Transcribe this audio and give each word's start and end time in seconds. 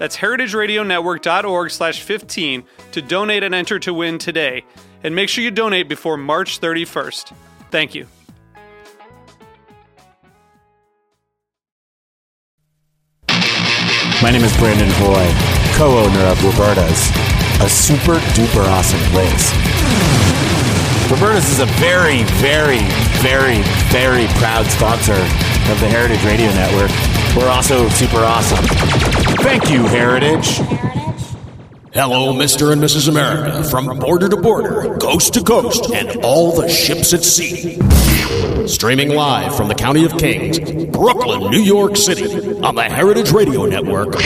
That's 0.00 0.16
heritageradionetwork.org 0.16 1.70
slash 1.70 2.00
15 2.00 2.64
to 2.92 3.02
donate 3.02 3.42
and 3.42 3.54
enter 3.54 3.78
to 3.80 3.92
win 3.92 4.16
today. 4.16 4.64
And 5.04 5.14
make 5.14 5.28
sure 5.28 5.44
you 5.44 5.50
donate 5.50 5.90
before 5.90 6.16
March 6.16 6.58
31st. 6.58 7.34
Thank 7.70 7.94
you. 7.94 8.06
My 14.22 14.30
name 14.30 14.42
is 14.42 14.56
Brandon 14.56 14.88
Hoy, 14.92 15.30
co-owner 15.76 16.24
of 16.24 16.42
Roberta's, 16.44 17.10
a 17.60 17.68
super 17.68 18.14
duper 18.32 18.66
awesome 18.68 19.00
place. 19.10 19.52
Roberta's 21.10 21.50
is 21.50 21.60
a 21.60 21.66
very, 21.76 22.22
very, 22.40 22.80
very, 23.20 23.60
very 23.90 24.26
proud 24.38 24.64
sponsor 24.66 25.49
of 25.70 25.78
the 25.78 25.88
Heritage 25.88 26.24
Radio 26.24 26.48
Network. 26.48 26.90
We're 27.36 27.48
also 27.48 27.88
super 27.90 28.18
awesome. 28.18 28.58
Thank 29.44 29.70
you, 29.70 29.86
Heritage. 29.86 30.56
Hello, 31.92 32.32
Mr. 32.32 32.72
and 32.72 32.82
Mrs. 32.82 33.08
America, 33.08 33.62
from 33.64 33.98
border 33.98 34.28
to 34.28 34.36
border, 34.36 34.96
coast 34.98 35.34
to 35.34 35.42
coast, 35.42 35.92
and 35.92 36.24
all 36.24 36.52
the 36.52 36.68
ships 36.68 37.12
at 37.12 37.22
sea. 37.22 37.78
Streaming 38.66 39.10
live 39.10 39.56
from 39.56 39.68
the 39.68 39.74
County 39.74 40.04
of 40.04 40.16
Kings, 40.18 40.58
Brooklyn, 40.86 41.50
New 41.50 41.62
York 41.62 41.96
City, 41.96 42.60
on 42.62 42.74
the 42.74 42.82
Heritage 42.82 43.30
Radio 43.30 43.64
Network. 43.66 44.16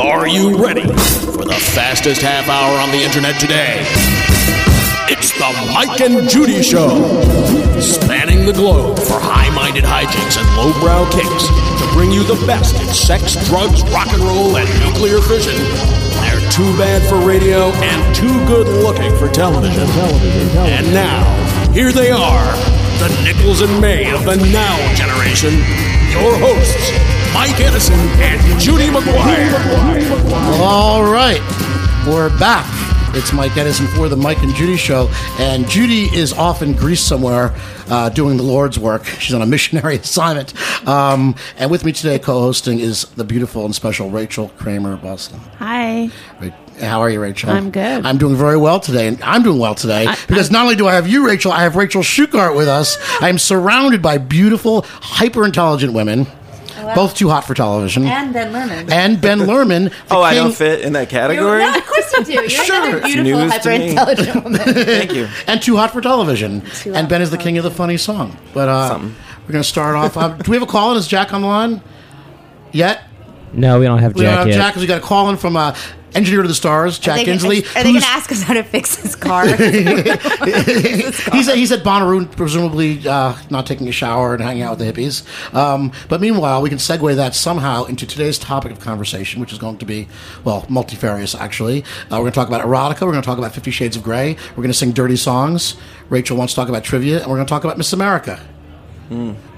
Are 0.00 0.26
you 0.26 0.62
ready 0.62 0.82
for 0.82 1.44
the 1.44 1.58
fastest 1.74 2.20
half 2.20 2.48
hour 2.48 2.78
on 2.80 2.90
the 2.90 3.02
internet 3.02 3.40
today? 3.40 3.84
It's 5.06 5.32
the 5.32 5.72
Mike 5.74 6.00
and 6.00 6.28
Judy 6.28 6.62
Show, 6.62 6.88
spanning 7.84 8.46
the 8.46 8.52
globe 8.52 8.98
for 8.98 9.20
high 9.20 9.52
minded 9.54 9.84
hijinks 9.84 10.40
and 10.40 10.48
lowbrow 10.56 11.04
kicks 11.12 11.46
to 11.78 11.84
bring 11.92 12.10
you 12.10 12.24
the 12.24 12.40
best 12.46 12.80
in 12.80 12.88
sex, 12.88 13.36
drugs, 13.46 13.84
rock 13.92 14.08
and 14.12 14.22
roll, 14.24 14.56
and 14.56 14.68
nuclear 14.80 15.20
fission. 15.20 15.54
They're 16.24 16.40
too 16.50 16.66
bad 16.80 17.04
for 17.08 17.20
radio 17.20 17.68
and 17.84 18.00
too 18.16 18.32
good 18.48 18.66
looking 18.82 19.12
for 19.16 19.28
television. 19.28 19.84
And 20.64 20.88
now, 20.96 21.22
here 21.72 21.92
they 21.92 22.10
are, 22.10 22.48
the 22.98 23.12
Nichols 23.22 23.60
and 23.60 23.80
May 23.80 24.10
of 24.10 24.24
the 24.24 24.36
now 24.50 24.76
generation, 24.96 25.52
your 26.10 26.32
hosts, 26.40 26.90
Mike 27.36 27.60
Edison 27.60 28.00
and 28.24 28.40
Judy 28.60 28.88
McGuire. 28.88 29.52
All 30.58 31.04
right, 31.04 31.42
we're 32.08 32.32
back. 32.38 32.73
It's 33.16 33.32
Mike 33.32 33.56
Edison 33.56 33.86
for 33.86 34.08
the 34.08 34.16
Mike 34.16 34.42
and 34.42 34.52
Judy 34.54 34.76
Show, 34.76 35.08
and 35.38 35.68
Judy 35.68 36.04
is 36.16 36.32
off 36.32 36.62
in 36.62 36.72
Greece 36.74 37.00
somewhere 37.00 37.54
uh, 37.88 38.08
doing 38.08 38.36
the 38.36 38.42
Lord's 38.42 38.76
work. 38.78 39.04
She's 39.04 39.32
on 39.34 39.40
a 39.40 39.46
missionary 39.54 39.96
assignment. 39.96 40.52
Um, 40.88 41.36
and 41.56 41.70
with 41.70 41.84
me 41.84 41.92
today, 41.92 42.18
co-hosting, 42.18 42.80
is 42.80 43.04
the 43.10 43.22
beautiful 43.24 43.64
and 43.64 43.74
special 43.74 44.10
Rachel 44.10 44.48
Kramer 44.58 44.96
Bussel. 44.96 45.38
Hi. 45.58 46.10
How 46.80 47.00
are 47.00 47.08
you, 47.08 47.20
Rachel? 47.20 47.50
I'm 47.50 47.70
good. 47.70 48.04
I'm 48.04 48.18
doing 48.18 48.34
very 48.34 48.56
well 48.56 48.80
today, 48.80 49.06
and 49.06 49.22
I'm 49.22 49.44
doing 49.44 49.60
well 49.60 49.76
today 49.76 50.06
because 50.26 50.50
not 50.50 50.62
only 50.64 50.74
do 50.74 50.88
I 50.88 50.94
have 50.94 51.08
you, 51.08 51.24
Rachel, 51.26 51.52
I 51.52 51.62
have 51.62 51.76
Rachel 51.76 52.02
Shukert 52.02 52.56
with 52.56 52.66
us. 52.66 52.96
I'm 53.20 53.38
surrounded 53.38 54.02
by 54.02 54.18
beautiful, 54.18 54.82
hyper 54.88 55.44
intelligent 55.46 55.92
women. 55.92 56.26
Both 56.94 57.14
too 57.14 57.30
hot 57.30 57.44
for 57.46 57.54
television. 57.54 58.04
And 58.04 58.34
Ben 58.34 58.52
Lerman. 58.52 58.90
And 58.90 59.18
Ben 59.18 59.38
Lerman. 59.38 59.88
the 60.08 60.14
Oh, 60.16 60.20
I 60.20 60.34
don't 60.34 60.52
fit 60.54 60.80
in 60.82 60.92
that 60.92 61.10
You- 61.10 61.18
category. 61.18 61.62
No, 62.12 62.20
of 62.20 62.26
course 62.26 62.28
you 62.28 62.34
do. 62.36 62.40
You're 62.54 62.64
Sure. 62.64 62.76
another 62.76 62.96
It's 62.98 63.06
beautiful, 63.06 63.40
news 63.40 63.52
to 63.52 63.58
hyper 63.58 63.68
me. 63.78 63.88
intelligent 63.90 64.44
woman. 64.44 64.60
Thank 64.64 65.12
you. 65.14 65.28
and 65.46 65.62
too 65.62 65.76
hot 65.76 65.92
for 65.92 66.00
television. 66.00 66.60
Too 66.62 66.94
and 66.94 67.08
Ben 67.08 67.22
is 67.22 67.30
the 67.30 67.38
king 67.38 67.58
of 67.58 67.64
the 67.64 67.70
funny 67.70 67.96
song. 67.96 68.36
But 68.52 68.68
uh, 68.68 68.88
Something. 68.88 69.14
we're 69.46 69.52
going 69.52 69.62
to 69.62 69.68
start 69.68 69.96
off. 69.96 70.16
Uh, 70.16 70.28
do 70.36 70.50
we 70.50 70.56
have 70.56 70.62
a 70.68 70.70
call 70.70 70.92
in? 70.92 70.98
Is 70.98 71.06
Jack 71.08 71.32
on 71.32 71.40
the 71.42 71.46
line? 71.48 71.80
Yet? 72.72 73.02
No, 73.52 73.78
we 73.78 73.84
don't 73.86 73.98
have 74.00 74.14
We 74.14 74.22
don't 74.22 74.30
Jack 74.32 74.38
have 74.38 74.48
yet. 74.48 74.54
Jack 74.56 74.72
because 74.72 74.80
we 74.82 74.86
got 74.88 74.98
a 74.98 75.04
call 75.04 75.30
in 75.30 75.36
from 75.36 75.56
uh, 75.56 75.76
Engineer 76.14 76.42
to 76.42 76.48
the 76.48 76.54
Stars, 76.54 76.98
Jack 76.98 77.20
Are 77.20 77.24
they, 77.24 77.32
Inslee. 77.32 77.76
are 77.76 77.82
they 77.82 77.90
going 77.90 78.00
to 78.00 78.06
ask 78.06 78.30
us 78.30 78.42
how 78.42 78.54
to 78.54 78.62
fix 78.62 78.96
his 78.96 79.16
car? 79.16 79.46
he's, 79.56 81.48
at, 81.48 81.56
he's 81.56 81.72
at 81.72 81.82
Bonnaroo, 81.82 82.30
presumably 82.36 83.06
uh, 83.06 83.36
not 83.50 83.66
taking 83.66 83.88
a 83.88 83.92
shower 83.92 84.34
and 84.34 84.42
hanging 84.42 84.62
out 84.62 84.78
with 84.78 84.94
the 84.94 85.02
hippies. 85.02 85.54
Um, 85.54 85.92
but 86.08 86.20
meanwhile, 86.20 86.62
we 86.62 86.68
can 86.68 86.78
segue 86.78 87.16
that 87.16 87.34
somehow 87.34 87.84
into 87.84 88.06
today's 88.06 88.38
topic 88.38 88.72
of 88.72 88.80
conversation, 88.80 89.40
which 89.40 89.52
is 89.52 89.58
going 89.58 89.78
to 89.78 89.86
be, 89.86 90.08
well, 90.44 90.64
multifarious, 90.68 91.34
actually. 91.34 91.82
Uh, 91.82 91.84
we're 92.12 92.18
going 92.18 92.32
to 92.32 92.36
talk 92.36 92.48
about 92.48 92.62
erotica. 92.62 93.02
We're 93.02 93.12
going 93.12 93.22
to 93.22 93.26
talk 93.26 93.38
about 93.38 93.52
Fifty 93.52 93.70
Shades 93.70 93.96
of 93.96 94.02
Grey. 94.02 94.36
We're 94.50 94.56
going 94.62 94.68
to 94.68 94.74
sing 94.74 94.92
dirty 94.92 95.16
songs. 95.16 95.76
Rachel 96.10 96.36
wants 96.36 96.52
to 96.54 96.60
talk 96.60 96.68
about 96.68 96.84
trivia. 96.84 97.18
And 97.20 97.26
we're 97.28 97.36
going 97.36 97.46
to 97.46 97.50
talk 97.50 97.64
about 97.64 97.76
Miss 97.78 97.92
America. 97.92 98.40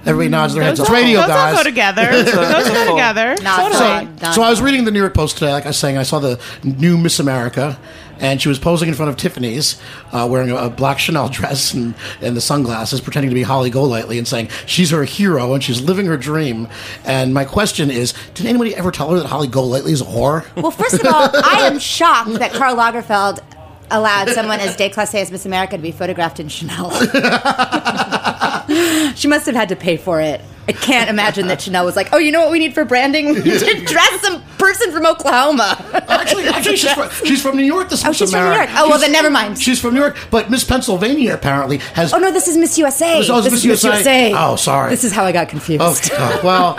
Everybody 0.06 0.28
nods 0.28 0.54
their 0.54 0.62
heads. 0.62 0.78
Those 0.78 0.86
It's 0.88 0.90
all- 0.96 1.02
radio, 1.02 1.20
those 1.20 1.28
guys. 1.28 1.56
all 1.56 1.64
go 1.64 1.68
together. 1.68 2.10
those 2.22 2.68
go 2.68 2.90
together. 2.90 3.34
Not 3.42 3.72
So, 3.72 3.78
fine. 3.78 4.16
Not 4.22 4.34
so 4.34 4.42
I 4.42 4.50
was 4.50 4.62
reading 4.62 4.84
the 4.84 4.90
New 4.90 5.00
York 5.00 5.14
Post 5.14 5.38
today, 5.38 5.52
like 5.52 5.64
I 5.64 5.68
was 5.68 5.78
saying, 5.78 5.98
I 5.98 6.04
saw 6.04 6.18
the 6.20 6.40
new 6.62 6.96
Miss 6.96 7.18
America, 7.18 7.78
and 8.18 8.40
she 8.40 8.48
was 8.48 8.58
posing 8.58 8.88
in 8.88 8.94
front 8.94 9.10
of 9.10 9.16
Tiffany's, 9.16 9.80
uh, 10.12 10.26
wearing 10.30 10.50
a, 10.50 10.56
a 10.56 10.70
black 10.70 10.98
Chanel 10.98 11.28
dress 11.38 11.74
and, 11.74 11.94
and 12.22 12.36
the 12.36 12.40
sunglasses, 12.40 13.00
pretending 13.00 13.30
to 13.30 13.34
be 13.34 13.42
Holly 13.42 13.68
Golightly, 13.68 14.16
and 14.18 14.26
saying 14.28 14.48
she's 14.64 14.90
her 14.90 15.04
hero 15.04 15.52
and 15.54 15.62
she's 15.62 15.82
living 15.82 16.06
her 16.06 16.16
dream. 16.16 16.68
And 17.04 17.34
my 17.34 17.44
question 17.44 17.90
is, 17.90 18.14
did 18.34 18.46
anybody 18.46 18.74
ever 18.76 18.90
tell 18.92 19.10
her 19.10 19.18
that 19.18 19.26
Holly 19.26 19.48
Golightly 19.48 19.92
is 19.92 20.00
a 20.00 20.04
whore? 20.04 20.46
Well, 20.56 20.70
first 20.70 20.94
of 20.94 21.06
all, 21.06 21.30
I 21.34 21.66
am 21.66 21.78
shocked 21.78 22.34
that 22.34 22.52
Karl 22.52 22.76
Lagerfeld 22.76 23.40
allowed 23.90 24.28
someone 24.30 24.58
as 24.60 24.76
déclassé 24.76 25.16
as 25.20 25.30
Miss 25.30 25.46
America 25.46 25.76
to 25.76 25.82
be 25.82 25.92
photographed 25.92 26.40
in 26.40 26.48
Chanel. 26.48 26.90
she 29.16 29.28
must 29.28 29.46
have 29.46 29.54
had 29.54 29.68
to 29.70 29.76
pay 29.76 29.96
for 29.96 30.20
it. 30.20 30.40
I 30.68 30.72
can't 30.72 31.08
imagine 31.08 31.46
that 31.46 31.60
Chanel 31.60 31.84
was 31.84 31.94
like, 31.94 32.08
"Oh, 32.12 32.18
you 32.18 32.32
know 32.32 32.40
what 32.40 32.50
we 32.50 32.58
need 32.58 32.74
for 32.74 32.84
branding? 32.84 33.26
We 33.34 33.34
need 33.34 33.60
to 33.60 33.84
dress 33.86 34.20
some 34.20 34.42
person 34.58 34.90
from 34.90 35.06
Oklahoma." 35.06 35.76
Actually, 36.08 36.48
actually, 36.48 36.76
she's 36.76 36.92
from, 36.92 37.08
she's 37.24 37.40
from 37.40 37.56
New 37.56 37.62
York. 37.62 37.88
This 37.88 38.04
Oh, 38.04 38.08
Miss 38.08 38.16
she's 38.18 38.32
from 38.32 38.40
New 38.50 38.56
York. 38.56 38.68
Oh, 38.70 38.88
well, 38.88 38.98
She's- 38.98 39.00
then 39.02 39.12
never 39.12 39.30
mind. 39.30 39.60
She's 39.60 39.80
from 39.80 39.94
New 39.94 40.00
York, 40.00 40.16
but 40.32 40.50
Miss 40.50 40.64
Pennsylvania 40.64 41.34
apparently 41.34 41.76
has. 41.94 42.12
Oh 42.12 42.18
no, 42.18 42.32
this 42.32 42.48
is 42.48 42.56
Miss 42.56 42.76
USA. 42.78 43.14
Oh, 43.16 43.20
it's 43.20 43.28
this 43.44 43.64
Miss 43.64 43.64
is 43.78 43.84
USA. 43.84 44.32
Oh, 44.34 44.56
sorry. 44.56 44.90
This 44.90 45.04
is 45.04 45.12
how 45.12 45.24
I 45.24 45.30
got 45.30 45.48
confused. 45.48 45.82
Oh, 45.84 45.96
God. 46.10 46.42
well, 46.42 46.74